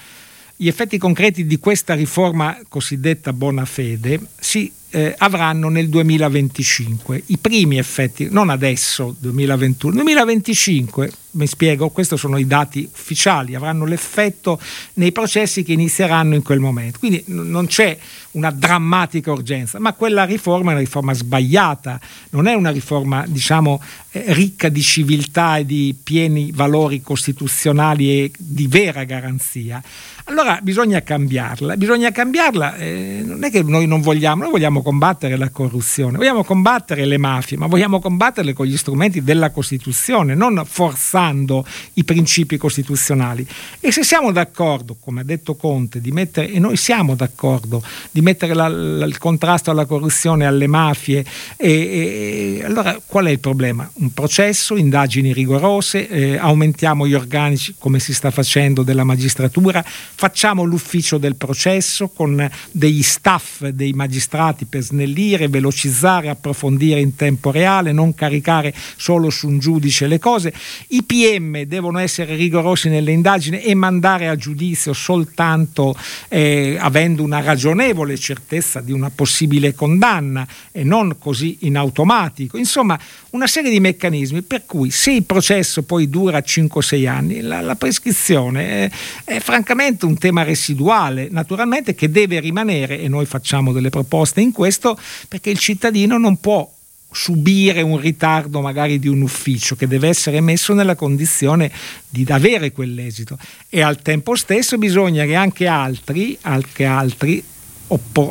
gli 0.61 0.67
effetti 0.67 0.97
concreti 0.97 1.45
di 1.45 1.57
questa 1.57 1.93
riforma 1.93 2.59
cosiddetta 2.67 3.31
buona 3.31 3.63
fede 3.63 4.19
si 4.37 4.69
eh, 4.89 5.15
avranno 5.17 5.69
nel 5.69 5.87
2025 5.87 7.23
i 7.27 7.37
primi 7.37 7.77
effetti, 7.77 8.27
non 8.29 8.49
adesso 8.49 9.15
2021, 9.19 9.93
2025 9.93 11.11
mi 11.31 11.45
spiego, 11.45 11.89
questi 11.89 12.17
sono 12.17 12.37
i 12.37 12.47
dati 12.47 12.89
ufficiali, 12.91 13.53
avranno 13.53 13.85
l'effetto 13.85 14.59
nei 14.95 15.11
processi 15.11 15.63
che 15.63 15.73
inizieranno 15.73 16.35
in 16.35 16.41
quel 16.41 16.59
momento. 16.59 16.99
Quindi 16.99 17.23
non 17.27 17.67
c'è 17.67 17.97
una 18.31 18.51
drammatica 18.51 19.31
urgenza, 19.31 19.79
ma 19.79 19.93
quella 19.93 20.23
riforma 20.23 20.69
è 20.69 20.73
una 20.73 20.83
riforma 20.83 21.13
sbagliata, 21.13 21.99
non 22.31 22.47
è 22.47 22.53
una 22.53 22.71
riforma 22.71 23.25
diciamo 23.27 23.81
eh, 24.11 24.23
ricca 24.27 24.69
di 24.69 24.81
civiltà 24.81 25.57
e 25.57 25.65
di 25.65 25.95
pieni 26.01 26.51
valori 26.51 27.01
costituzionali 27.01 28.09
e 28.09 28.31
di 28.37 28.67
vera 28.67 29.03
garanzia. 29.03 29.81
Allora 30.25 30.59
bisogna 30.61 31.01
cambiarla, 31.01 31.75
bisogna 31.75 32.11
cambiarla, 32.11 32.75
eh, 32.75 33.23
non 33.25 33.43
è 33.43 33.49
che 33.49 33.63
noi 33.63 33.87
non 33.87 34.01
vogliamo, 34.01 34.43
noi 34.43 34.51
vogliamo 34.51 34.83
combattere 34.83 35.37
la 35.37 35.49
corruzione, 35.49 36.17
vogliamo 36.17 36.43
combattere 36.43 37.05
le 37.05 37.17
mafie, 37.17 37.57
ma 37.57 37.65
vogliamo 37.65 37.99
combatterle 37.99 38.53
con 38.53 38.67
gli 38.67 38.77
strumenti 38.77 39.23
della 39.23 39.49
Costituzione, 39.49 40.35
non 40.35 40.61
forzare 40.65 41.18
abusando 41.19 41.65
i 41.93 42.03
principi 42.03 42.57
costituzionali. 42.57 43.45
E 43.79 43.91
se 43.91 44.03
siamo 44.03 44.31
d'accordo, 44.31 44.95
come 44.99 45.21
ha 45.21 45.23
detto 45.23 45.55
Conte, 45.55 45.99
di 45.99 46.11
mettere, 46.11 46.49
e 46.49 46.59
noi 46.59 46.77
siamo 46.77 47.15
d'accordo, 47.15 47.83
di 48.11 48.21
mettere 48.21 48.53
la, 48.53 48.67
la, 48.67 49.05
il 49.05 49.17
contrasto 49.17 49.69
alla 49.69 49.85
corruzione, 49.85 50.45
alle 50.45 50.67
mafie, 50.67 51.25
e, 51.57 52.59
e, 52.59 52.63
allora 52.63 52.99
qual 53.05 53.25
è 53.25 53.31
il 53.31 53.39
problema? 53.39 53.89
Un 53.95 54.13
processo, 54.13 54.77
indagini 54.77 55.33
rigorose, 55.33 56.07
eh, 56.07 56.37
aumentiamo 56.37 57.05
gli 57.05 57.13
organici 57.13 57.75
come 57.77 57.99
si 57.99 58.13
sta 58.13 58.31
facendo 58.31 58.83
della 58.83 59.03
magistratura, 59.03 59.83
facciamo 59.85 60.63
l'ufficio 60.63 61.17
del 61.17 61.35
processo 61.35 62.07
con 62.07 62.49
degli 62.71 63.03
staff 63.03 63.65
dei 63.67 63.91
magistrati 63.91 64.65
per 64.65 64.81
snellire, 64.81 65.47
velocizzare, 65.47 66.29
approfondire 66.29 66.99
in 66.99 67.15
tempo 67.15 67.51
reale, 67.51 67.91
non 67.91 68.13
caricare 68.13 68.73
solo 68.95 69.29
su 69.29 69.47
un 69.47 69.59
giudice 69.59 70.07
le 70.07 70.19
cose. 70.19 70.53
I 70.89 71.03
PM 71.09 71.63
devono 71.63 71.97
essere 71.97 72.35
rigorosi 72.35 72.87
nelle 72.87 73.11
indagini 73.11 73.63
e 73.63 73.73
mandare 73.73 74.27
a 74.27 74.35
giudizio 74.35 74.93
soltanto 74.93 75.97
eh, 76.27 76.77
avendo 76.79 77.23
una 77.23 77.41
ragionevole 77.41 78.15
certezza 78.15 78.79
di 78.79 78.91
una 78.91 79.09
possibile 79.09 79.73
condanna 79.73 80.47
e 80.71 80.83
non 80.83 81.15
così 81.17 81.57
in 81.61 81.77
automatico. 81.77 82.57
Insomma, 82.57 82.99
una 83.31 83.47
serie 83.47 83.71
di 83.71 83.79
meccanismi 83.79 84.43
per 84.43 84.67
cui 84.67 84.91
se 84.91 85.13
il 85.13 85.23
processo 85.23 85.81
poi 85.81 86.11
dura 86.11 86.37
5-6 86.37 87.07
anni, 87.07 87.41
la, 87.41 87.61
la 87.61 87.75
prescrizione 87.75 88.67
è, 88.85 88.91
è, 89.23 89.39
francamente 89.39 90.05
un 90.05 90.15
tema 90.15 90.43
residuale, 90.43 91.27
naturalmente 91.31 91.95
che 91.95 92.11
deve 92.11 92.39
rimanere 92.39 92.99
e 92.99 93.07
noi 93.07 93.25
facciamo 93.25 93.71
delle 93.71 93.89
proposte 93.89 94.41
in 94.41 94.51
questo 94.51 94.95
perché 95.27 95.49
il 95.49 95.57
cittadino 95.57 96.19
non 96.19 96.37
può 96.37 96.71
subire 97.11 97.81
un 97.81 97.99
ritardo 97.99 98.61
magari 98.61 98.99
di 98.99 99.07
un 99.07 99.21
ufficio 99.21 99.75
che 99.75 99.87
deve 99.87 100.07
essere 100.09 100.41
messo 100.41 100.73
nella 100.73 100.95
condizione 100.95 101.71
di 102.07 102.25
avere 102.29 102.71
quell'esito. 102.71 103.37
E 103.69 103.81
al 103.81 104.01
tempo 104.01 104.35
stesso 104.35 104.77
bisogna 104.77 105.25
che 105.25 105.35
anche 105.35 105.67
altri, 105.67 106.37
anche 106.41 106.85
altri 106.85 107.43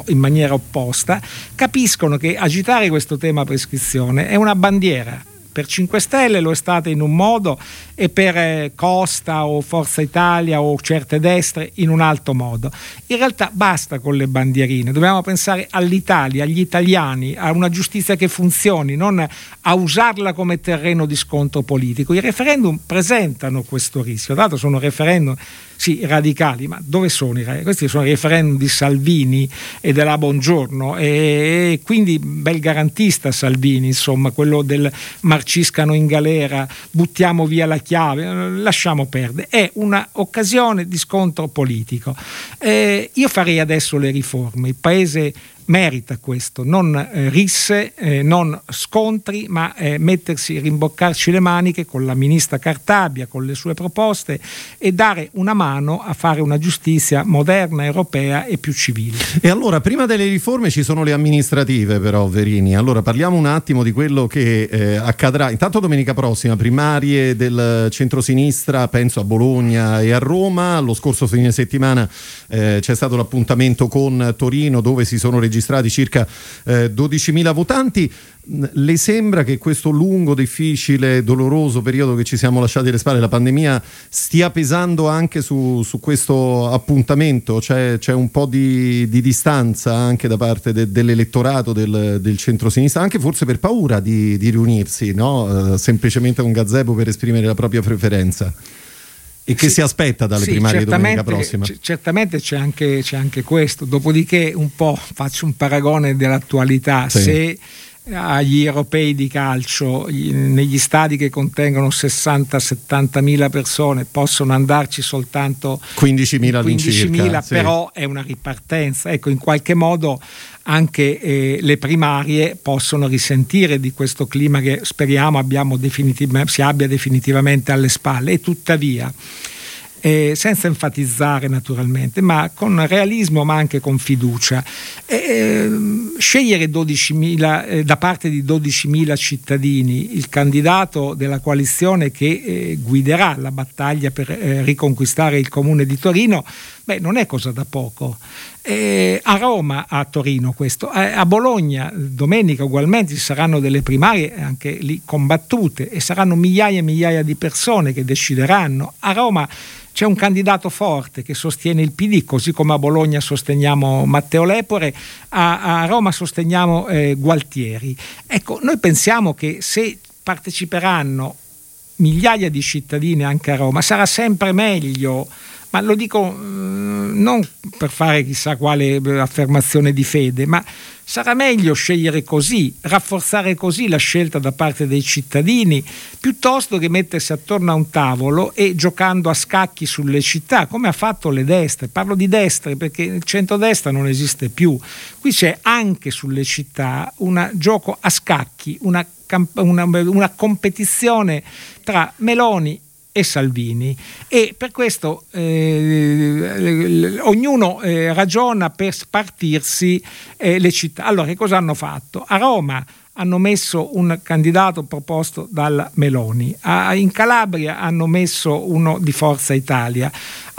in 0.07 0.19
maniera 0.19 0.55
opposta 0.55 1.21
capiscono 1.55 2.17
che 2.17 2.37
agitare 2.37 2.89
questo 2.89 3.17
tema 3.17 3.45
prescrizione 3.45 4.29
è 4.29 4.37
una 4.37 4.55
bandiera 4.55 5.21
per 5.51 5.67
5 5.67 6.01
Stelle 6.01 6.41
lo 6.41 6.51
è 6.51 6.55
stata 6.55 6.89
in 6.89 7.01
un 7.01 7.15
modo 7.15 7.59
e 7.95 8.09
per 8.09 8.37
eh, 8.37 8.73
Costa 8.75 9.47
o 9.47 9.61
Forza 9.61 10.01
Italia 10.01 10.61
o 10.61 10.79
certe 10.81 11.19
destre 11.19 11.71
in 11.75 11.89
un 11.89 12.01
altro 12.01 12.35
modo. 12.35 12.71
In 13.07 13.17
realtà 13.17 13.51
basta 13.53 13.99
con 13.99 14.17
le 14.17 14.29
bandierine, 14.29 14.93
dobbiamo 14.93 15.23
pensare 15.23 15.67
all'Italia, 15.71 16.45
agli 16.45 16.61
italiani, 16.61 17.35
a 17.37 17.51
una 17.51 17.69
giustizia 17.69 18.17
che 18.17 18.29
funzioni, 18.29 18.97
non 18.97 19.27
a 19.61 19.75
usarla 19.75 20.33
come 20.33 20.61
terreno 20.61 21.07
di 21.07 21.17
scontro 21.17 21.63
politico. 21.63 22.15
I 22.15 22.21
referendum 22.21 22.79
presentano 22.85 23.63
questo 23.63 24.03
rischio, 24.03 24.35
l'altro 24.35 24.57
sono 24.57 24.79
referendum 24.79 25.35
sì, 25.81 26.01
radicali, 26.03 26.67
ma 26.67 26.81
dove 26.85 27.09
sono 27.09 27.39
i 27.39 27.45
radicali? 27.45 27.63
Questi 27.63 27.87
sono 27.87 28.05
i 28.05 28.11
referendum 28.11 28.59
di 28.59 28.67
Salvini 28.67 29.49
e 29.81 29.93
della 29.93 30.19
Buongiorno 30.19 30.97
e 30.97 31.79
quindi 31.85 32.19
bel 32.19 32.59
garantista 32.59 33.31
Salvini, 33.31 33.87
insomma, 33.87 34.33
quello 34.33 34.63
del 34.63 34.93
marciscano 35.21 35.95
in 35.95 36.07
galera, 36.07 36.67
buttiamo 36.91 37.47
via 37.47 37.65
la 37.65 37.79
chiave, 37.79 38.25
lasciamo 38.59 39.07
perdere. 39.07 39.47
È 39.49 39.71
un'occasione 39.75 40.89
di 40.89 40.99
scontro 40.99 41.47
politico. 41.47 42.13
Eh, 42.59 43.11
io 43.15 43.29
farei 43.29 43.61
adesso 43.61 43.99
le 43.99 44.11
riforme, 44.11 44.71
il 44.71 44.77
Paese 44.81 45.33
merita 45.69 46.19
questo, 46.19 46.65
non 46.65 46.97
eh, 46.97 47.29
risse, 47.29 47.93
eh, 47.95 48.23
non 48.23 48.59
scontri, 48.71 49.47
ma 49.49 49.75
eh, 49.75 49.99
mettersi, 49.99 50.59
rimboccarci 50.59 51.31
le 51.31 51.41
maniche 51.41 51.85
con 51.85 52.05
la 52.05 52.15
ministra 52.15 52.59
Cartabia, 52.59 53.27
con 53.27 53.45
le 53.45 53.55
sue 53.55 53.75
proposte 53.75 54.41
e 54.79 54.93
dare 54.93 55.29
una 55.33 55.55
mano 55.55 56.01
a 56.01 56.13
fare 56.15 56.41
una 56.41 56.59
giustizia 56.59 57.23
moderna, 57.25 57.85
europea 57.85 58.47
e 58.47 58.59
più 58.59 58.73
civile. 58.73 59.19
E 59.41 59.49
allora, 59.49 59.81
prima 59.81 60.07
delle 60.07 60.27
riforme 60.27 60.71
ci 60.71 60.83
sono 60.83 61.03
le 61.03 61.13
amministrative 61.13 62.01
però, 62.01 62.27
Verini. 62.29 62.77
Allora 62.77 63.03
parliamo 63.03 63.37
un 63.37 63.47
attimo 63.47 63.83
di 63.83 63.93
quello 63.93 64.27
che 64.27 64.63
eh, 64.63 64.97
accadrà. 64.97 65.51
Intanto 65.51 65.81
domenica 65.81 66.15
prossima, 66.15 66.57
primarie 66.57 67.37
del 67.37 67.89
centrosinistra, 67.91 68.89
penso 68.89 69.21
a 69.21 69.25
Bologna 69.25 70.01
e 70.01 70.13
a 70.13 70.19
Roma. 70.19 70.81
Lo 70.81 70.95
scorso 70.95 71.27
fine 71.27 71.53
settimana 71.53 72.09
eh, 72.49 72.79
c'è 72.81 72.95
stato 72.95 73.17
l'appuntamento 73.17 73.89
con 73.89 74.35
Torino 74.37 74.81
dove 74.81 75.05
si 75.05 75.19
sono 75.19 75.39
registrati 75.39 75.57
registrati 75.59 75.91
circa 75.91 76.27
eh, 76.65 76.93
12.000 76.95 77.53
votanti. 77.53 78.11
Le 78.51 78.97
sembra 78.97 79.45
che 79.45 79.59
questo 79.59 79.91
lungo, 79.91 80.35
difficile, 80.35 81.23
doloroso 81.23 81.83
periodo 81.83 82.15
che 82.15 82.25
ci 82.25 82.39
siamo 82.39 82.61
lasciati 82.61 82.89
alle 82.89 82.97
spalle, 82.97 83.21
la 83.21 83.29
pandemia, 83.29 83.83
stia 84.09 84.49
pesando 84.49 85.07
anche 85.07 85.43
su, 85.43 85.83
su 85.83 86.01
questo 86.01 86.71
appuntamento? 86.71 87.59
C'è, 87.59 87.99
c'è, 87.99 88.15
un 88.15 88.31
po' 88.31 88.47
di, 88.47 89.07
di, 89.09 89.21
distanza 89.21 89.95
anche 89.95 90.29
da 90.29 90.39
parte 90.39 90.73
de, 90.73 90.91
dell'elettorato 90.91 91.75
del, 91.75 92.19
del 92.23 92.39
centro-sinistra, 92.39 93.03
anche 93.03 93.19
forse 93.19 93.45
per 93.45 93.59
paura 93.59 94.01
di, 94.01 94.39
di 94.39 94.49
riunirsi, 94.49 95.13
no? 95.13 95.73
uh, 95.73 95.77
semplicemente 95.77 96.41
un 96.41 96.53
gazebo 96.53 96.95
per 96.95 97.09
esprimere 97.09 97.45
la 97.45 97.55
propria 97.55 97.83
preferenza 97.83 98.55
e 99.49 99.55
che 99.55 99.69
sì, 99.69 99.75
si 99.75 99.81
aspetta 99.81 100.27
dalle 100.27 100.45
sì, 100.45 100.51
primarie 100.51 100.85
domenica 100.85 101.25
prossima. 101.25 101.65
C- 101.65 101.79
certamente 101.81 102.39
c'è 102.39 102.59
anche, 102.59 103.01
c'è 103.01 103.17
anche, 103.17 103.43
questo, 103.43 103.87
dopodiché 103.87 104.53
un 104.55 104.69
po' 104.77 104.95
faccio 104.95 105.47
un 105.47 105.57
paragone 105.57 106.17
dell'attualità, 106.17 107.09
sì. 107.09 107.23
se 107.23 107.59
agli 108.13 108.65
europei 108.65 109.15
di 109.15 109.29
calcio 109.29 110.07
negli 110.09 110.79
stadi 110.79 111.17
che 111.17 111.31
contengono 111.31 111.89
60-70 111.89 113.23
mila 113.23 113.49
persone 113.51 114.07
possono 114.11 114.53
andarci 114.53 115.03
soltanto 115.03 115.81
15.000 116.01 116.65
15.000 116.65 117.41
sì. 117.41 117.55
però 117.55 117.91
è 117.93 118.05
una 118.05 118.23
ripartenza 118.23 119.11
ecco 119.11 119.31
in 119.31 119.39
qualche 119.39 119.75
modo 119.75 120.21
anche 120.65 121.21
eh, 121.21 121.59
le 121.61 121.79
primarie 121.79 122.57
possono 122.61 123.07
risentire 123.07 123.81
di 123.81 123.93
questo 123.93 124.27
clima 124.27 124.61
che 124.61 124.81
speriamo 124.83 125.39
si 126.47 126.63
abbia 126.63 126.87
definitivamente 126.87 127.73
alle 127.73 127.89
spalle 127.89 128.33
e 128.33 128.41
tuttavia 128.41 129.13
eh, 130.01 130.33
senza 130.35 130.67
enfatizzare 130.67 131.49
naturalmente, 131.49 132.21
ma 132.21 132.51
con 132.53 132.87
realismo 132.87 133.45
ma 133.45 133.55
anche 133.55 133.81
con 133.81 133.99
fiducia. 133.99 134.65
Eh, 135.07 135.71
scegliere 136.19 136.67
12.000, 136.67 137.67
eh, 137.67 137.85
da 137.85 137.97
parte 137.97 138.31
di 138.31 138.43
12.000 138.43 139.17
cittadini 139.17 140.17
il 140.17 140.29
candidato 140.29 141.15
della 141.15 141.41
coalizione 141.41 142.11
che 142.11 142.43
eh, 142.45 142.79
guiderà 142.81 143.37
la 143.39 143.51
battaglia 143.51 144.11
per 144.11 144.31
eh, 144.31 144.63
riconquistare 144.63 145.39
il 145.39 145.49
comune 145.49 145.87
di 145.87 145.99
Torino, 145.99 146.45
beh, 146.85 146.99
non 146.99 147.17
è 147.17 147.27
cosa 147.27 147.51
da 147.51 147.67
poco. 147.69 148.19
Eh, 148.71 149.19
a 149.23 149.39
Roma, 149.39 149.87
a 149.89 150.05
Torino 150.05 150.53
questo, 150.53 150.91
a 150.91 151.25
Bologna 151.25 151.91
domenica 151.95 152.65
ugualmente 152.65 153.15
ci 153.15 153.19
saranno 153.19 153.61
delle 153.61 153.81
primarie 153.81 154.35
anche 154.39 154.73
lì 154.73 155.01
combattute 155.07 155.89
e 155.89 156.01
saranno 156.01 156.35
migliaia 156.35 156.81
e 156.81 156.83
migliaia 156.83 157.23
di 157.23 157.35
persone 157.35 157.95
che 157.95 158.05
decideranno. 158.05 158.93
A 158.99 159.13
Roma 159.13 159.49
c'è 159.91 160.05
un 160.05 160.15
candidato 160.15 160.69
forte 160.69 161.23
che 161.23 161.33
sostiene 161.33 161.81
il 161.81 161.93
PD, 161.93 162.25
così 162.25 162.53
come 162.53 162.75
a 162.75 162.79
Bologna 162.79 163.21
sosteniamo 163.21 164.05
Matteo 164.05 164.45
Lepore, 164.45 164.93
a, 165.31 165.81
a 165.81 165.87
Roma 165.87 166.13
sosteniamo 166.13 166.89
eh, 166.89 167.15
Gualtieri. 167.17 167.97
Ecco, 168.27 168.59
noi 168.61 168.77
pensiamo 168.77 169.33
che 169.33 169.63
se 169.63 169.99
parteciperanno 170.23 171.37
migliaia 171.97 172.51
di 172.51 172.61
cittadini 172.61 173.25
anche 173.25 173.51
a 173.51 173.57
Roma, 173.57 173.81
sarà 173.81 174.05
sempre 174.05 174.53
meglio 174.53 175.27
ma 175.71 175.81
lo 175.81 175.95
dico 175.95 176.31
mm, 176.31 177.21
non 177.21 177.47
per 177.77 177.91
fare 177.91 178.25
chissà 178.25 178.57
quale 178.57 178.97
eh, 178.97 179.19
affermazione 179.19 179.93
di 179.93 180.05
fede, 180.05 180.47
ma 180.47 180.65
sarà 181.05 181.35
meglio 181.35 181.75
scegliere 181.75 182.23
così, 182.23 182.75
rafforzare 182.83 183.55
così 183.55 183.89
la 183.89 183.97
scelta 183.97 184.39
da 184.39 184.53
parte 184.53 184.87
dei 184.87 185.03
cittadini, 185.03 185.85
piuttosto 186.21 186.79
che 186.79 186.89
mettersi 186.89 187.33
attorno 187.33 187.73
a 187.73 187.75
un 187.75 187.91
tavolo 187.91 188.53
e 188.55 188.75
giocando 188.75 189.31
a 189.31 189.35
scacchi 189.35 189.87
sulle 189.87 190.21
città, 190.21 190.67
come 190.67 190.89
ha 190.89 190.93
fatto 190.93 191.31
le 191.31 191.45
destre. 191.45 191.89
Parlo 191.89 192.15
di 192.15 192.29
destre 192.29 192.77
perché 192.77 193.03
il 193.03 193.23
centrodestra 193.23 193.91
non 193.91 194.07
esiste 194.07 194.49
più. 194.49 194.79
Qui 195.19 195.31
c'è 195.31 195.59
anche 195.63 196.11
sulle 196.11 196.45
città 196.45 197.13
un 197.19 197.51
gioco 197.55 197.97
a 197.99 198.11
scacchi, 198.11 198.79
una, 198.83 199.05
una, 199.55 199.85
una 199.85 200.29
competizione 200.31 201.43
tra 201.83 202.13
Meloni 202.17 202.81
e 203.13 203.23
Salvini 203.23 203.97
e 204.29 204.55
per 204.57 204.71
questo 204.71 205.25
eh, 205.31 207.19
ognuno 207.21 207.81
eh, 207.81 208.13
ragiona 208.13 208.71
per 208.71 208.95
spartirsi 208.95 210.03
eh, 210.37 210.59
le 210.59 210.71
città. 210.71 211.05
Allora 211.05 211.27
che 211.27 211.37
cosa 211.37 211.57
hanno 211.57 211.75
fatto? 211.75 212.25
A 212.27 212.37
Roma 212.37 212.85
hanno 213.21 213.39
messo 213.39 213.97
un 213.97 214.21
candidato 214.23 214.85
proposto 214.85 215.49
dalla 215.51 215.91
Meloni, 215.95 216.57
in 216.95 217.11
Calabria 217.11 217.81
hanno 217.81 218.07
messo 218.07 218.71
uno 218.71 218.99
di 219.01 219.11
Forza 219.11 219.55
Italia, 219.55 220.11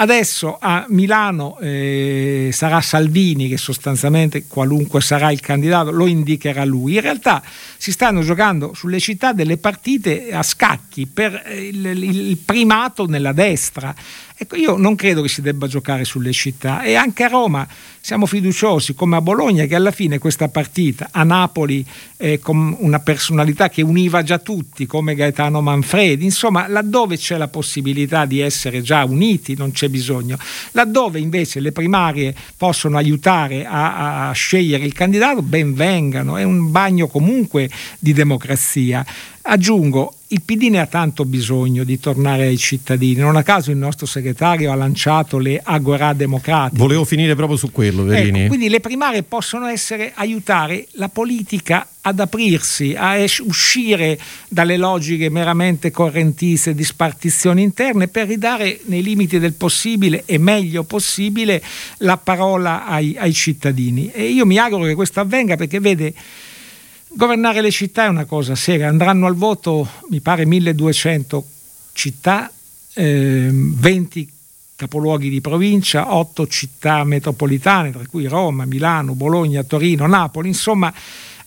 adesso 0.02 0.58
a 0.60 0.86
Milano 0.90 1.58
eh, 1.60 2.50
sarà 2.52 2.82
Salvini 2.82 3.50
che 3.50 3.58
sostanzialmente 3.58 4.46
qualunque 4.48 5.02
sarà 5.02 5.32
il 5.32 5.40
candidato 5.42 5.92
lo 5.92 6.08
indicherà 6.08 6.66
lui. 6.66 6.96
In 6.96 7.02
realtà 7.02 7.42
si 7.78 7.92
stanno 7.92 8.22
giocando 8.22 8.74
sulle 8.74 9.00
città 9.00 9.34
delle 9.34 9.58
partite 9.58 10.32
a 10.32 10.44
scacchi 10.44 11.06
per 11.06 11.44
il, 11.58 11.86
il 11.86 12.38
primato 12.38 13.06
nella 13.06 13.34
destra. 13.34 13.94
Ecco, 14.42 14.56
io 14.56 14.78
non 14.78 14.96
credo 14.96 15.22
che 15.22 15.28
si 15.28 15.42
debba 15.42 15.68
giocare 15.68 16.06
sulle 16.06 16.32
città 16.32 16.82
e 16.82 16.96
anche 16.96 17.26
a 17.26 17.28
Roma 17.28 17.68
siamo 18.00 18.26
fiduciosi 18.26 18.94
come 18.94 19.18
a 19.18 19.22
Bologna 19.22 19.66
che 19.66 19.76
alla 19.76 19.92
fine 19.92 20.18
questa 20.18 20.48
partita 20.48 21.10
a 21.12 21.24
Napoli 21.24 21.86
eh, 22.16 22.40
con 22.40 22.74
una 22.80 23.00
personalità 23.00 23.68
che 23.68 23.82
univa 23.82 24.24
già 24.24 24.40
tutti 24.40 24.86
come 24.86 25.14
Gaetano 25.14 25.60
Manfredi, 25.60 26.24
insomma 26.24 26.70
laddove 26.70 27.18
c'è 27.18 27.36
la 27.36 27.50
possibilità 27.50 28.26
di 28.26 28.40
essere 28.40 28.82
già 28.82 29.04
uniti 29.04 29.58
non 29.58 29.74
c'è 29.74 29.89
bisogno, 29.90 30.38
laddove 30.72 31.20
invece 31.20 31.60
le 31.60 31.72
primarie 31.72 32.34
possono 32.56 32.98
aiutare 32.98 33.66
a, 33.66 34.30
a 34.30 34.32
scegliere 34.32 34.86
il 34.86 34.94
candidato 34.94 35.42
ben 35.42 35.74
vengano, 35.74 36.38
è 36.38 36.44
un 36.44 36.72
bagno 36.72 37.08
comunque 37.08 37.70
di 38.00 38.14
democrazia. 38.14 39.06
Aggiungo, 39.42 40.14
il 40.28 40.42
PD 40.44 40.64
ne 40.70 40.80
ha 40.80 40.86
tanto 40.86 41.26
bisogno 41.26 41.84
di 41.84 42.00
tornare 42.00 42.46
ai 42.46 42.58
cittadini. 42.58 43.20
Non 43.20 43.36
a 43.36 43.44
caso 43.44 43.72
il 43.72 43.78
nostro 43.78 44.06
segretario 44.06 44.72
ha 44.72 44.76
lanciato 44.76 45.40
le 45.40 45.60
agorà 45.64 46.14
democratiche. 46.14 46.78
Volevo 46.78 47.04
finire 47.04 47.36
proprio 47.36 47.58
su 47.58 47.72
quello, 47.72 48.04
Verini. 48.04 48.42
Ecco, 48.42 48.48
quindi 48.50 48.70
le 48.70 48.80
primarie 48.80 49.24
possono 49.24 49.66
essere 49.66 50.12
aiutare 50.14 50.86
la 50.94 51.10
politica 51.10 51.88
ad 52.10 52.20
aprirsi, 52.20 52.94
a 52.96 53.16
es- 53.16 53.40
uscire 53.40 54.20
dalle 54.48 54.78
logiche 54.78 55.30
meramente 55.30 55.90
correntiste 55.92 56.76
di 56.76 56.84
spartizioni 56.84 57.64
interne 57.64 58.08
per 58.08 58.28
ridare 58.28 58.82
nei 58.86 59.02
limiti 59.02 59.40
del 59.40 59.54
possibile 59.54 60.24
e 60.26 60.38
meglio 60.38 60.84
possibile 60.84 61.64
la 61.98 62.18
parola 62.18 62.86
ai, 62.86 63.16
ai 63.18 63.34
cittadini. 63.34 64.12
E 64.12 64.26
io 64.26 64.46
mi 64.46 64.58
auguro 64.58 64.84
che 64.86 64.96
questo 64.96 65.20
avvenga 65.20 65.56
perché 65.56 65.80
vede 65.80 66.14
Governare 67.12 67.62
le 67.62 67.72
città 67.72 68.06
è 68.06 68.08
una 68.08 68.26
cosa 68.26 68.54
seria, 68.54 68.88
andranno 68.88 69.26
al 69.26 69.34
voto 69.34 69.88
mi 70.10 70.20
pare 70.20 70.46
1200 70.46 71.44
città, 71.92 72.52
eh, 72.94 73.50
20 73.52 74.32
capoluoghi 74.76 75.28
di 75.28 75.42
provincia, 75.42 76.16
8 76.16 76.48
città 76.48 77.04
metropolitane, 77.04 77.92
tra 77.92 78.06
cui 78.08 78.28
Roma, 78.28 78.66
Milano, 78.66 79.16
Bologna, 79.16 79.64
Torino, 79.64 80.06
Napoli, 80.06 80.50
insomma 80.50 80.94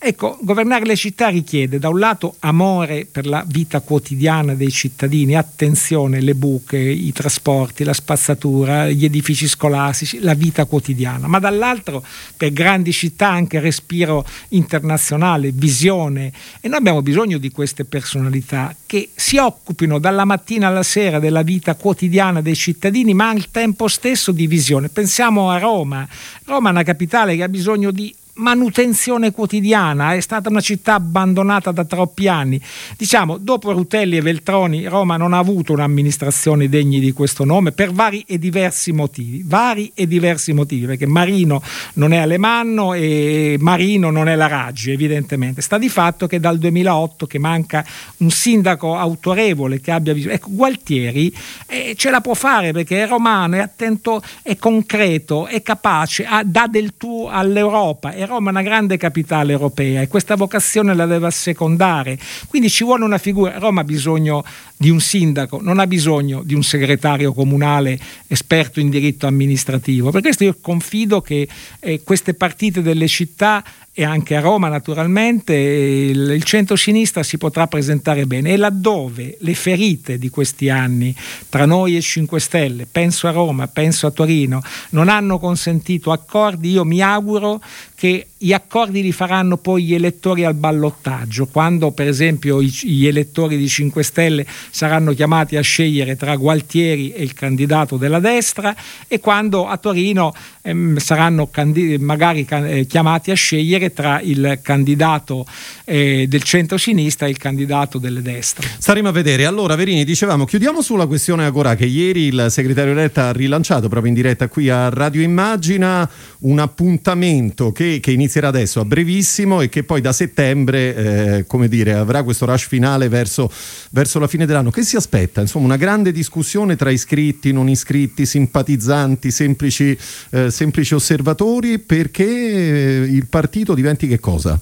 Ecco, 0.04 0.36
governare 0.40 0.84
le 0.84 0.96
città 0.96 1.28
richiede 1.28 1.78
da 1.78 1.88
un 1.88 2.00
lato 2.00 2.34
amore 2.40 3.06
per 3.08 3.24
la 3.24 3.44
vita 3.46 3.78
quotidiana 3.82 4.56
dei 4.56 4.72
cittadini, 4.72 5.36
attenzione, 5.36 6.20
le 6.20 6.34
buche, 6.34 6.76
i 6.76 7.12
trasporti, 7.12 7.84
la 7.84 7.92
spazzatura, 7.92 8.90
gli 8.90 9.04
edifici 9.04 9.46
scolastici, 9.46 10.18
la 10.18 10.34
vita 10.34 10.64
quotidiana, 10.64 11.28
ma 11.28 11.38
dall'altro 11.38 12.04
per 12.36 12.52
grandi 12.52 12.90
città 12.90 13.28
anche 13.28 13.60
respiro 13.60 14.26
internazionale, 14.48 15.52
visione 15.52 16.32
e 16.60 16.66
noi 16.66 16.78
abbiamo 16.78 17.00
bisogno 17.00 17.38
di 17.38 17.52
queste 17.52 17.84
personalità 17.84 18.74
che 18.84 19.10
si 19.14 19.36
occupino 19.36 20.00
dalla 20.00 20.24
mattina 20.24 20.66
alla 20.66 20.82
sera 20.82 21.20
della 21.20 21.42
vita 21.42 21.76
quotidiana 21.76 22.40
dei 22.40 22.56
cittadini, 22.56 23.14
ma 23.14 23.28
al 23.28 23.52
tempo 23.52 23.86
stesso 23.86 24.32
di 24.32 24.48
visione. 24.48 24.88
Pensiamo 24.88 25.48
a 25.48 25.58
Roma. 25.58 26.08
Roma 26.44 26.70
è 26.70 26.72
una 26.72 26.82
capitale 26.82 27.36
che 27.36 27.44
ha 27.44 27.48
bisogno 27.48 27.92
di 27.92 28.12
manutenzione 28.34 29.30
quotidiana, 29.30 30.14
è 30.14 30.20
stata 30.20 30.48
una 30.48 30.60
città 30.60 30.94
abbandonata 30.94 31.70
da 31.70 31.84
troppi 31.84 32.28
anni. 32.28 32.60
Diciamo, 32.96 33.36
dopo 33.36 33.72
Rutelli 33.72 34.16
e 34.16 34.22
Veltroni, 34.22 34.86
Roma 34.86 35.16
non 35.16 35.32
ha 35.34 35.38
avuto 35.38 35.72
un'amministrazione 35.72 36.68
degna 36.68 36.98
di 36.98 37.12
questo 37.12 37.44
nome 37.44 37.72
per 37.72 37.92
vari 37.92 38.24
e 38.26 38.38
diversi 38.38 38.92
motivi, 38.92 39.42
vari 39.44 39.92
e 39.94 40.06
diversi 40.06 40.52
motivi, 40.52 40.86
perché 40.86 41.06
Marino 41.06 41.62
non 41.94 42.12
è 42.12 42.18
Alemanno 42.18 42.94
e 42.94 43.56
Marino 43.60 44.10
non 44.10 44.28
è 44.28 44.34
la 44.34 44.46
Raggi, 44.46 44.92
evidentemente. 44.92 45.60
Sta 45.60 45.78
di 45.78 45.88
fatto 45.88 46.26
che 46.26 46.40
dal 46.40 46.58
2008 46.58 47.26
che 47.26 47.38
manca 47.38 47.84
un 48.18 48.30
sindaco 48.30 48.96
autorevole 48.96 49.80
che 49.80 49.90
abbia 49.90 50.12
visto, 50.12 50.30
ecco, 50.30 50.48
Gualtieri 50.50 51.34
eh, 51.66 51.94
ce 51.96 52.10
la 52.10 52.20
può 52.20 52.34
fare 52.34 52.72
perché 52.72 53.02
è 53.02 53.06
romano, 53.06 53.56
è 53.56 53.58
attento, 53.58 54.22
è 54.42 54.56
concreto, 54.56 55.46
è 55.46 55.62
capace, 55.62 56.24
ha, 56.24 56.42
dà 56.44 56.66
del 56.66 56.94
tuo 56.96 57.28
all'Europa, 57.28 58.12
e 58.22 58.26
Roma 58.26 58.48
è 58.48 58.52
una 58.52 58.62
grande 58.62 58.96
capitale 58.96 59.52
europea 59.52 60.00
e 60.00 60.08
questa 60.08 60.36
vocazione 60.36 60.94
la 60.94 61.06
deve 61.06 61.26
assecondare. 61.26 62.18
Quindi 62.48 62.70
ci 62.70 62.84
vuole 62.84 63.04
una 63.04 63.18
figura. 63.18 63.58
Roma 63.58 63.80
ha 63.82 63.84
bisogno 63.84 64.44
di 64.76 64.90
un 64.90 65.00
sindaco, 65.00 65.60
non 65.60 65.78
ha 65.78 65.86
bisogno 65.86 66.42
di 66.44 66.54
un 66.54 66.62
segretario 66.62 67.32
comunale 67.32 67.98
esperto 68.26 68.80
in 68.80 68.90
diritto 68.90 69.26
amministrativo. 69.26 70.10
Per 70.10 70.22
questo 70.22 70.44
io 70.44 70.56
confido 70.60 71.20
che 71.20 71.48
eh, 71.80 72.02
queste 72.02 72.34
partite 72.34 72.82
delle 72.82 73.08
città 73.08 73.62
e 73.94 74.04
anche 74.04 74.34
a 74.36 74.40
Roma 74.40 74.68
naturalmente 74.68 75.54
il, 75.54 76.30
il 76.30 76.42
centro-sinistra 76.44 77.22
si 77.22 77.36
potrà 77.36 77.66
presentare 77.66 78.26
bene. 78.26 78.52
E 78.52 78.56
laddove 78.56 79.36
le 79.40 79.54
ferite 79.54 80.18
di 80.18 80.30
questi 80.30 80.70
anni 80.70 81.14
tra 81.48 81.66
noi 81.66 81.96
e 81.96 82.00
5 82.00 82.40
Stelle, 82.40 82.86
penso 82.90 83.28
a 83.28 83.32
Roma, 83.32 83.68
penso 83.68 84.06
a 84.06 84.10
Torino, 84.10 84.62
non 84.90 85.08
hanno 85.08 85.38
consentito 85.38 86.10
accordi, 86.10 86.70
io 86.70 86.84
mi 86.84 87.02
auguro 87.02 87.60
che 87.94 88.28
gli 88.42 88.52
accordi 88.52 89.02
li 89.02 89.12
faranno 89.12 89.56
poi 89.56 89.84
gli 89.84 89.94
elettori 89.94 90.44
al 90.44 90.54
ballottaggio, 90.54 91.46
quando 91.46 91.92
per 91.92 92.08
esempio 92.08 92.60
gli 92.60 93.06
elettori 93.06 93.56
di 93.56 93.68
5 93.68 94.02
Stelle 94.02 94.44
saranno 94.70 95.14
chiamati 95.14 95.56
a 95.56 95.60
scegliere 95.60 96.16
tra 96.16 96.34
Gualtieri 96.34 97.12
e 97.12 97.22
il 97.22 97.34
candidato 97.34 97.96
della 97.96 98.18
destra 98.18 98.74
e 99.06 99.20
quando 99.20 99.68
a 99.68 99.76
Torino 99.76 100.34
ehm, 100.62 100.96
saranno 100.96 101.50
candid- 101.50 102.00
magari 102.00 102.44
eh, 102.50 102.84
chiamati 102.86 103.30
a 103.30 103.34
scegliere 103.34 103.92
tra 103.92 104.20
il 104.20 104.58
candidato 104.60 105.46
eh, 105.84 106.26
del 106.28 106.42
centro-sinistra 106.42 107.28
e 107.28 107.30
il 107.30 107.36
candidato 107.36 107.98
delle 107.98 108.22
destre. 108.22 108.66
Staremo 108.76 109.08
a 109.08 109.12
vedere. 109.12 109.46
Allora, 109.46 109.76
Verini, 109.76 110.04
dicevamo, 110.04 110.46
chiudiamo 110.46 110.82
sulla 110.82 111.06
questione 111.06 111.44
Agora, 111.44 111.76
che 111.76 111.86
ieri 111.86 112.22
il 112.22 112.46
segretario 112.48 112.92
Letta 112.92 113.28
ha 113.28 113.32
rilanciato 113.32 113.88
proprio 113.88 114.08
in 114.08 114.14
diretta 114.14 114.48
qui 114.48 114.68
a 114.68 114.88
Radio 114.88 115.22
Immagina 115.22 116.08
un 116.40 116.58
appuntamento 116.58 117.70
che, 117.70 118.00
che 118.00 118.10
inizierà 118.32 118.48
adesso 118.48 118.80
a 118.80 118.84
brevissimo 118.86 119.60
e 119.60 119.68
che 119.68 119.84
poi 119.84 120.00
da 120.00 120.12
settembre, 120.12 120.94
eh, 120.94 121.46
come 121.46 121.68
dire, 121.68 121.92
avrà 121.92 122.22
questo 122.22 122.46
rush 122.46 122.66
finale 122.66 123.08
verso, 123.08 123.50
verso 123.90 124.18
la 124.18 124.26
fine 124.26 124.46
dell'anno. 124.46 124.70
Che 124.70 124.82
si 124.82 124.96
aspetta? 124.96 125.42
Insomma, 125.42 125.66
una 125.66 125.76
grande 125.76 126.12
discussione 126.12 126.76
tra 126.76 126.90
iscritti, 126.90 127.52
non 127.52 127.68
iscritti, 127.68 128.24
simpatizzanti, 128.24 129.30
semplici, 129.30 129.96
eh, 130.30 130.50
semplici 130.50 130.94
osservatori, 130.94 131.78
perché 131.78 132.24
eh, 132.24 133.06
il 133.10 133.26
partito 133.26 133.74
diventi 133.74 134.06
che 134.06 134.18
cosa? 134.18 134.58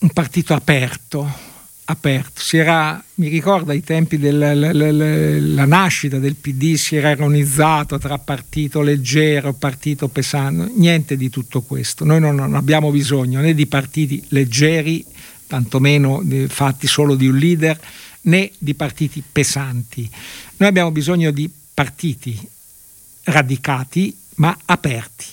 Un 0.00 0.10
partito 0.10 0.54
aperto, 0.54 1.30
aperto. 1.90 2.42
Era, 2.56 3.02
mi 3.14 3.28
ricordo 3.28 3.70
ai 3.70 3.82
tempi 3.82 4.18
della 4.18 4.54
la, 4.54 4.72
la, 4.72 4.92
la, 4.92 5.64
nascita 5.64 6.18
del 6.18 6.34
PD 6.34 6.74
si 6.74 6.96
era 6.96 7.10
ironizzato 7.10 7.98
tra 7.98 8.18
partito 8.18 8.82
leggero, 8.82 9.54
partito 9.54 10.08
pesante, 10.08 10.70
niente 10.74 11.16
di 11.16 11.30
tutto 11.30 11.62
questo. 11.62 12.04
Noi 12.04 12.20
non, 12.20 12.34
non 12.34 12.54
abbiamo 12.54 12.90
bisogno 12.90 13.40
né 13.40 13.54
di 13.54 13.66
partiti 13.66 14.22
leggeri, 14.28 15.04
tantomeno 15.46 16.22
fatti 16.48 16.86
solo 16.86 17.14
di 17.14 17.26
un 17.26 17.36
leader, 17.36 17.78
né 18.22 18.50
di 18.58 18.74
partiti 18.74 19.22
pesanti. 19.30 20.08
Noi 20.58 20.68
abbiamo 20.68 20.90
bisogno 20.90 21.30
di 21.30 21.50
partiti 21.72 22.38
radicati 23.24 24.14
ma 24.36 24.56
aperti 24.66 25.24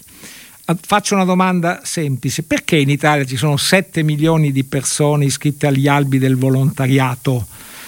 Faccio 0.65 1.13
una 1.13 1.25
domanda 1.25 1.81
semplice, 1.83 2.41
perché 2.41 2.77
in 2.77 2.89
Italia 2.89 3.23
ci 3.23 3.37
sono 3.37 3.55
7 3.55 4.01
milioni 4.01 4.51
di 4.51 4.63
persone 4.63 5.25
iscritte 5.25 5.67
agli 5.67 5.87
albi 5.87 6.17
del 6.17 6.37
volontariato? 6.37 7.45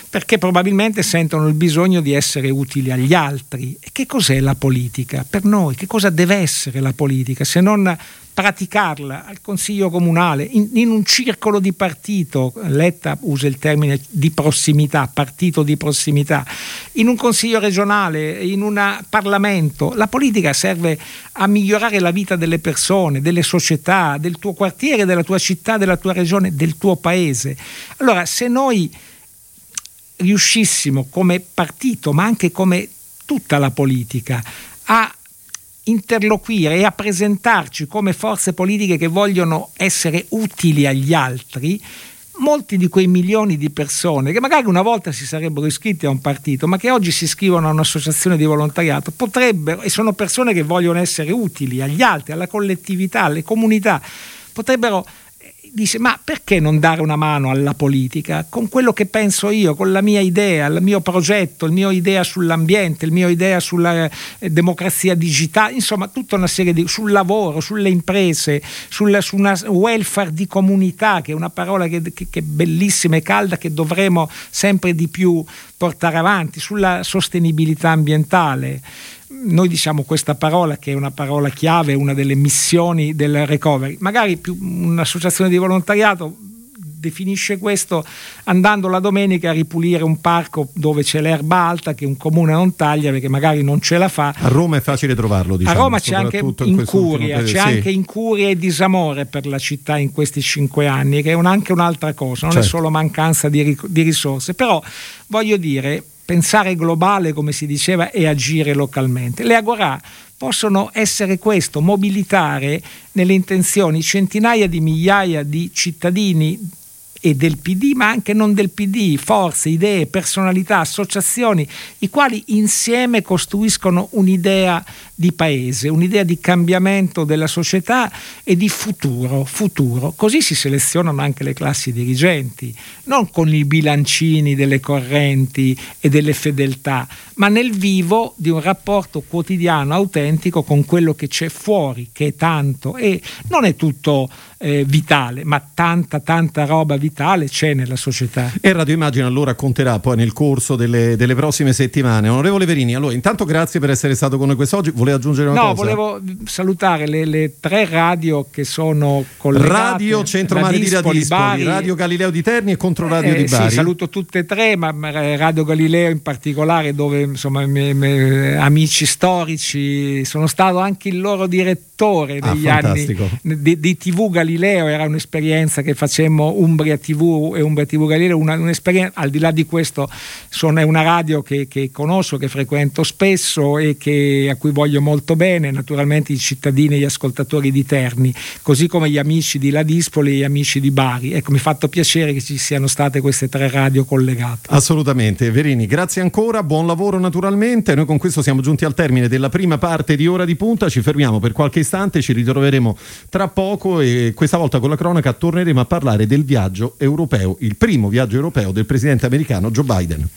Perché 0.09 0.37
probabilmente 0.37 1.01
sentono 1.01 1.47
il 1.47 1.55
bisogno 1.55 2.01
di 2.01 2.13
essere 2.13 2.51
utili 2.51 2.91
agli 2.91 3.15
altri. 3.15 3.75
E 3.79 3.89
che 3.91 4.05
cos'è 4.05 4.39
la 4.39 4.53
politica? 4.53 5.25
Per 5.27 5.43
noi, 5.43 5.73
che 5.73 5.87
cosa 5.87 6.11
deve 6.11 6.35
essere 6.35 6.79
la 6.79 6.93
politica 6.93 7.43
se 7.43 7.61
non 7.61 7.97
praticarla 8.37 9.25
al 9.25 9.41
Consiglio 9.41 9.89
Comunale, 9.89 10.43
in, 10.43 10.69
in, 10.73 10.91
un 10.91 11.03
circolo 11.03 11.57
di 11.57 11.73
partito, 11.73 12.53
Letta 12.65 13.17
usa 13.21 13.47
il 13.47 13.57
termine 13.57 13.99
di 14.09 14.29
prossimità, 14.29 15.09
partito 15.11 15.63
di 15.63 15.75
prossimità, 15.75 16.45
in 16.93 17.07
un 17.07 17.15
Consiglio 17.15 17.57
regionale, 17.57 18.45
in 18.45 18.61
un 18.61 18.99
Parlamento. 19.09 19.91
La 19.95 20.05
politica 20.05 20.53
serve 20.53 20.99
a 21.31 21.47
migliorare 21.47 21.99
la 21.99 22.11
vita 22.11 22.35
delle 22.35 22.59
persone, 22.59 23.21
delle 23.21 23.41
società, 23.41 24.17
del 24.19 24.37
tuo 24.37 24.53
quartiere, 24.53 25.05
della 25.05 25.23
tua 25.23 25.39
città, 25.39 25.77
della 25.77 25.97
tua 25.97 26.13
regione, 26.13 26.53
del 26.53 26.77
tuo 26.77 26.95
paese. 26.95 27.57
Allora, 27.97 28.27
se 28.27 28.47
noi 28.47 28.87
riuscissimo 30.17 31.07
come 31.09 31.39
partito, 31.39 32.13
ma 32.13 32.25
anche 32.25 32.51
come 32.51 32.87
tutta 33.25 33.57
la 33.57 33.71
politica, 33.71 34.43
a 34.83 35.11
interloquire 35.89 36.75
e 36.77 36.83
a 36.83 36.91
presentarci 36.91 37.87
come 37.87 38.13
forze 38.13 38.53
politiche 38.53 38.97
che 38.97 39.07
vogliono 39.07 39.71
essere 39.75 40.25
utili 40.29 40.85
agli 40.85 41.13
altri, 41.13 41.81
molti 42.39 42.77
di 42.77 42.87
quei 42.87 43.07
milioni 43.07 43.57
di 43.57 43.69
persone 43.69 44.31
che 44.31 44.39
magari 44.39 44.67
una 44.67 44.81
volta 44.81 45.11
si 45.11 45.25
sarebbero 45.25 45.65
iscritti 45.65 46.05
a 46.05 46.09
un 46.09 46.19
partito, 46.19 46.67
ma 46.67 46.77
che 46.77 46.91
oggi 46.91 47.11
si 47.11 47.23
iscrivono 47.23 47.67
a 47.67 47.71
un'associazione 47.71 48.37
di 48.37 48.45
volontariato, 48.45 49.11
potrebbero, 49.11 49.81
e 49.81 49.89
sono 49.89 50.13
persone 50.13 50.53
che 50.53 50.63
vogliono 50.63 50.99
essere 50.99 51.31
utili 51.31 51.81
agli 51.81 52.01
altri, 52.01 52.33
alla 52.33 52.47
collettività, 52.47 53.23
alle 53.23 53.43
comunità, 53.43 54.01
potrebbero 54.53 55.05
dice 55.77 55.99
ma 55.99 56.19
perché 56.21 56.59
non 56.59 56.79
dare 56.79 57.01
una 57.01 57.15
mano 57.15 57.51
alla 57.51 57.75
politica? 57.75 58.47
Con 58.49 58.67
quello 58.67 58.93
che 58.93 59.05
penso 59.05 59.51
io, 59.51 59.75
con 59.75 59.91
la 59.91 60.01
mia 60.01 60.21
idea, 60.21 60.65
il 60.65 60.81
mio 60.81 61.01
progetto, 61.01 61.67
il 61.67 61.71
mio 61.71 61.91
idea 61.91 62.23
sull'ambiente, 62.23 63.05
il 63.05 63.11
mio 63.11 63.27
idea 63.27 63.59
sulla 63.59 64.09
eh, 64.39 64.49
democrazia 64.49 65.13
digitale, 65.13 65.73
insomma 65.73 66.07
tutta 66.07 66.35
una 66.35 66.47
serie 66.47 66.73
di 66.73 66.87
sul 66.87 67.11
lavoro, 67.11 67.59
sulle 67.59 67.89
imprese, 67.89 68.59
sul, 68.89 69.15
su 69.21 69.35
una 69.35 69.55
welfare 69.67 70.33
di 70.33 70.47
comunità 70.47 71.21
che 71.21 71.31
è 71.31 71.35
una 71.35 71.51
parola 71.51 71.85
che, 71.85 72.01
che, 72.11 72.25
che 72.27 72.39
è 72.39 72.41
bellissima 72.41 73.17
e 73.17 73.21
calda 73.21 73.59
che 73.59 73.71
dovremo 73.71 74.27
sempre 74.49 74.95
di 74.95 75.07
più 75.07 75.45
portare 75.77 76.17
avanti, 76.17 76.59
sulla 76.59 77.03
sostenibilità 77.03 77.91
ambientale. 77.91 78.81
Noi 79.45 79.67
diciamo 79.67 80.03
questa 80.03 80.35
parola 80.35 80.77
che 80.77 80.91
è 80.91 80.95
una 80.95 81.11
parola 81.11 81.49
chiave, 81.49 81.93
una 81.93 82.13
delle 82.13 82.35
missioni 82.35 83.15
del 83.15 83.45
recovery, 83.45 83.97
magari 83.99 84.37
più 84.37 84.57
un'associazione 84.59 85.49
di 85.49 85.57
volontariato 85.57 86.35
definisce 86.97 87.57
questo 87.57 88.03
andando 88.45 88.87
la 88.87 88.99
domenica 88.99 89.49
a 89.49 89.53
ripulire 89.53 90.03
un 90.03 90.19
parco 90.19 90.69
dove 90.73 91.03
c'è 91.03 91.21
l'erba 91.21 91.57
alta 91.57 91.93
che 91.93 92.05
un 92.05 92.17
comune 92.17 92.53
non 92.53 92.75
taglia 92.75 93.11
perché 93.11 93.29
magari 93.29 93.63
non 93.63 93.79
ce 93.81 93.97
la 93.97 94.09
fa. 94.09 94.33
A 94.37 94.47
Roma 94.47 94.77
è 94.77 94.81
facile 94.81 95.15
trovarlo. 95.15 95.57
Diciamo, 95.57 95.77
a 95.77 95.81
Roma 95.81 95.99
c'è 95.99 96.15
anche 96.15 96.43
incuria, 96.63 97.39
c'è 97.43 97.47
sì. 97.47 97.57
anche 97.57 97.89
incuria 97.89 98.49
e 98.49 98.57
disamore 98.57 99.25
per 99.25 99.45
la 99.45 99.59
città 99.59 99.97
in 99.97 100.11
questi 100.11 100.41
cinque 100.41 100.87
anni, 100.87 101.21
che 101.21 101.31
è 101.31 101.33
un, 101.33 101.45
anche 101.45 101.71
un'altra 101.71 102.13
cosa, 102.13 102.47
non 102.47 102.55
certo. 102.55 102.67
è 102.67 102.69
solo 102.69 102.89
mancanza 102.89 103.49
di, 103.49 103.77
di 103.85 104.01
risorse. 104.01 104.53
Però 104.53 104.81
voglio 105.27 105.57
dire, 105.57 106.03
pensare 106.25 106.75
globale, 106.75 107.31
come 107.31 107.51
si 107.51 107.65
diceva, 107.65 108.11
e 108.11 108.27
agire 108.27 108.73
localmente. 108.73 109.43
Le 109.43 109.55
Agorà 109.55 109.99
possono 110.37 110.89
essere 110.93 111.39
questo, 111.39 111.81
mobilitare 111.81 112.81
nelle 113.13 113.33
intenzioni 113.33 114.01
centinaia 114.01 114.67
di 114.67 114.79
migliaia 114.79 115.41
di 115.41 115.71
cittadini 115.73 116.59
e 117.21 117.35
del 117.35 117.57
PD, 117.57 117.93
ma 117.93 118.09
anche 118.09 118.33
non 118.33 118.53
del 118.53 118.69
PD, 118.69 119.17
forze, 119.17 119.69
idee, 119.69 120.07
personalità, 120.07 120.79
associazioni, 120.79 121.67
i 121.99 122.09
quali 122.09 122.43
insieme 122.47 123.21
costruiscono 123.21 124.09
un'idea 124.11 124.83
di 125.13 125.31
paese, 125.31 125.89
un'idea 125.89 126.23
di 126.23 126.39
cambiamento 126.39 127.23
della 127.23 127.47
società 127.47 128.11
e 128.43 128.55
di 128.55 128.69
futuro, 128.69 129.45
futuro. 129.45 130.13
Così 130.15 130.41
si 130.41 130.53
selezionano 130.53 131.21
anche 131.21 131.43
le 131.43 131.53
classi 131.53 131.91
dirigenti, 131.91 132.73
non 133.05 133.29
con 133.29 133.53
i 133.53 133.65
bilancini 133.65 134.55
delle 134.55 134.79
correnti 134.79 135.77
e 135.99 136.09
delle 136.09 136.33
fedeltà, 136.33 137.07
ma 137.37 137.47
nel 137.47 137.71
vivo 137.71 138.33
di 138.37 138.49
un 138.49 138.61
rapporto 138.61 139.23
quotidiano 139.27 139.93
autentico 139.93 140.63
con 140.63 140.85
quello 140.85 141.13
che 141.13 141.27
c'è 141.27 141.49
fuori, 141.49 142.09
che 142.11 142.27
è 142.27 142.35
tanto 142.35 142.95
e 142.95 143.21
non 143.49 143.65
è 143.65 143.75
tutto 143.75 144.29
eh, 144.59 144.83
vitale, 144.85 145.43
ma 145.43 145.63
tanta 145.73 146.19
tanta 146.19 146.65
roba 146.65 146.97
vitale 146.97 147.47
c'è 147.47 147.73
nella 147.73 147.95
società. 147.95 148.51
E 148.59 148.73
Radio 148.73 148.95
Immagine 148.95 149.25
allora 149.25 149.53
conterà 149.53 149.99
poi 149.99 150.15
nel 150.15 150.33
corso 150.33 150.75
delle, 150.75 151.15
delle 151.15 151.35
prossime 151.35 151.73
settimane. 151.73 152.27
Onorevole 152.27 152.65
Verini, 152.65 152.95
allora 152.95 153.13
intanto 153.13 153.45
grazie 153.45 153.79
per 153.79 153.91
essere 153.91 154.15
stato 154.15 154.37
con 154.37 154.47
noi 154.47 154.55
quest'oggi. 154.55 154.91
Voleva 154.91 155.17
aggiungere 155.17 155.49
una 155.49 155.61
no, 155.61 155.73
cosa? 155.73 155.89
No, 155.89 155.95
volevo 155.95 156.21
salutare 156.45 157.07
le, 157.07 157.25
le, 157.25 157.53
tre 157.59 157.85
radio 157.85 158.47
che 158.49 158.63
sono 158.63 159.23
collegate. 159.37 159.69
Radio 159.69 160.23
Centro 160.23 160.59
Mare 160.59 160.79
di 160.79 160.89
Radispoli, 160.89 161.25
Bari, 161.25 161.63
Radio 161.63 161.95
Galileo 161.95 162.31
di 162.31 162.41
Terni 162.41 162.71
e 162.71 162.77
Controradio 162.77 163.33
eh, 163.33 163.43
di 163.43 163.43
Bari. 163.43 163.69
Sì, 163.69 163.75
saluto 163.75 164.09
tutte 164.09 164.39
e 164.39 164.45
tre, 164.45 164.75
ma 164.75 164.91
Radio 165.11 165.63
Galileo 165.63 166.09
in 166.09 166.21
particolare 166.21 166.95
dove 166.95 167.26
insomma 167.29 167.61
i 167.61 167.67
miei 167.67 168.55
amici 168.55 169.05
storici 169.05 170.23
sono 170.25 170.47
stato 170.47 170.79
anche 170.79 171.09
il 171.09 171.19
loro 171.19 171.47
direttore 171.47 172.39
ah, 172.39 172.53
negli 172.53 172.67
anni 172.67 173.15
di, 173.41 173.79
di, 173.79 173.97
TV 173.97 174.29
Galileo, 174.29 174.87
era 174.87 175.05
un'esperienza 175.05 175.81
che 175.81 175.93
facemmo 175.93 176.53
Umbria 176.57 176.97
TV 176.97 177.53
e 177.55 177.61
Umbria 177.61 177.85
TV 177.85 178.07
Galileo, 178.07 178.37
una, 178.37 178.53
un'esperienza, 178.53 179.19
al 179.19 179.29
di 179.29 179.39
là 179.39 179.51
di 179.51 179.65
questo 179.65 180.09
sono, 180.49 180.79
è 180.79 180.83
una 180.83 181.01
radio 181.01 181.41
che, 181.41 181.67
che 181.67 181.89
conosco, 181.91 182.37
che 182.37 182.47
frequento 182.47 183.03
spesso 183.03 183.77
e 183.77 183.97
che, 183.97 184.47
a 184.51 184.55
cui 184.55 184.71
voglio 184.71 185.01
molto 185.01 185.35
bene, 185.35 185.71
naturalmente 185.71 186.33
i 186.33 186.37
cittadini 186.37 186.95
e 186.95 186.99
gli 186.99 187.03
ascoltatori 187.03 187.71
di 187.71 187.85
Terni, 187.85 188.33
così 188.61 188.87
come 188.87 189.09
gli 189.09 189.17
amici 189.17 189.57
di 189.57 189.71
Ladispoli 189.71 190.31
e 190.31 190.35
gli 190.37 190.43
amici 190.43 190.79
di 190.79 190.91
Bari. 190.91 191.33
Ecco, 191.33 191.51
mi 191.51 191.57
ha 191.57 191.61
fatto 191.61 191.87
piacere 191.87 192.33
che 192.33 192.41
ci 192.41 192.57
siano 192.57 192.87
state 192.87 193.21
queste 193.21 193.49
tre 193.49 193.69
radio 193.69 194.05
collegate. 194.05 194.67
Assolutamente, 194.69 195.49
Verini, 195.51 195.85
grazie 195.85 196.21
ancora, 196.21 196.63
buon 196.63 196.85
lavoro 196.85 197.16
naturalmente. 197.19 197.95
Noi 197.95 198.05
con 198.05 198.17
questo 198.17 198.41
siamo 198.41 198.61
giunti 198.61 198.85
al 198.85 198.93
termine 198.93 199.27
della 199.27 199.49
prima 199.49 199.77
parte 199.77 200.15
di 200.15 200.27
Ora 200.27 200.45
di 200.45 200.55
Punta, 200.55 200.89
ci 200.89 201.01
fermiamo 201.01 201.39
per 201.39 201.51
qualche 201.51 201.79
istante, 201.79 202.21
ci 202.21 202.33
ritroveremo 202.33 202.97
tra 203.29 203.47
poco 203.47 203.99
e 203.99 204.33
questa 204.35 204.57
volta 204.57 204.79
con 204.79 204.89
la 204.89 204.95
cronaca 204.95 205.33
torneremo 205.33 205.79
a 205.79 205.85
parlare 205.85 206.27
del 206.27 206.43
viaggio 206.43 206.95
europeo, 206.97 207.57
il 207.59 207.75
primo 207.75 208.09
viaggio 208.09 208.35
europeo 208.35 208.71
del 208.71 208.85
presidente 208.85 209.25
americano 209.25 209.71
Joe 209.71 209.83
Biden. 209.83 210.27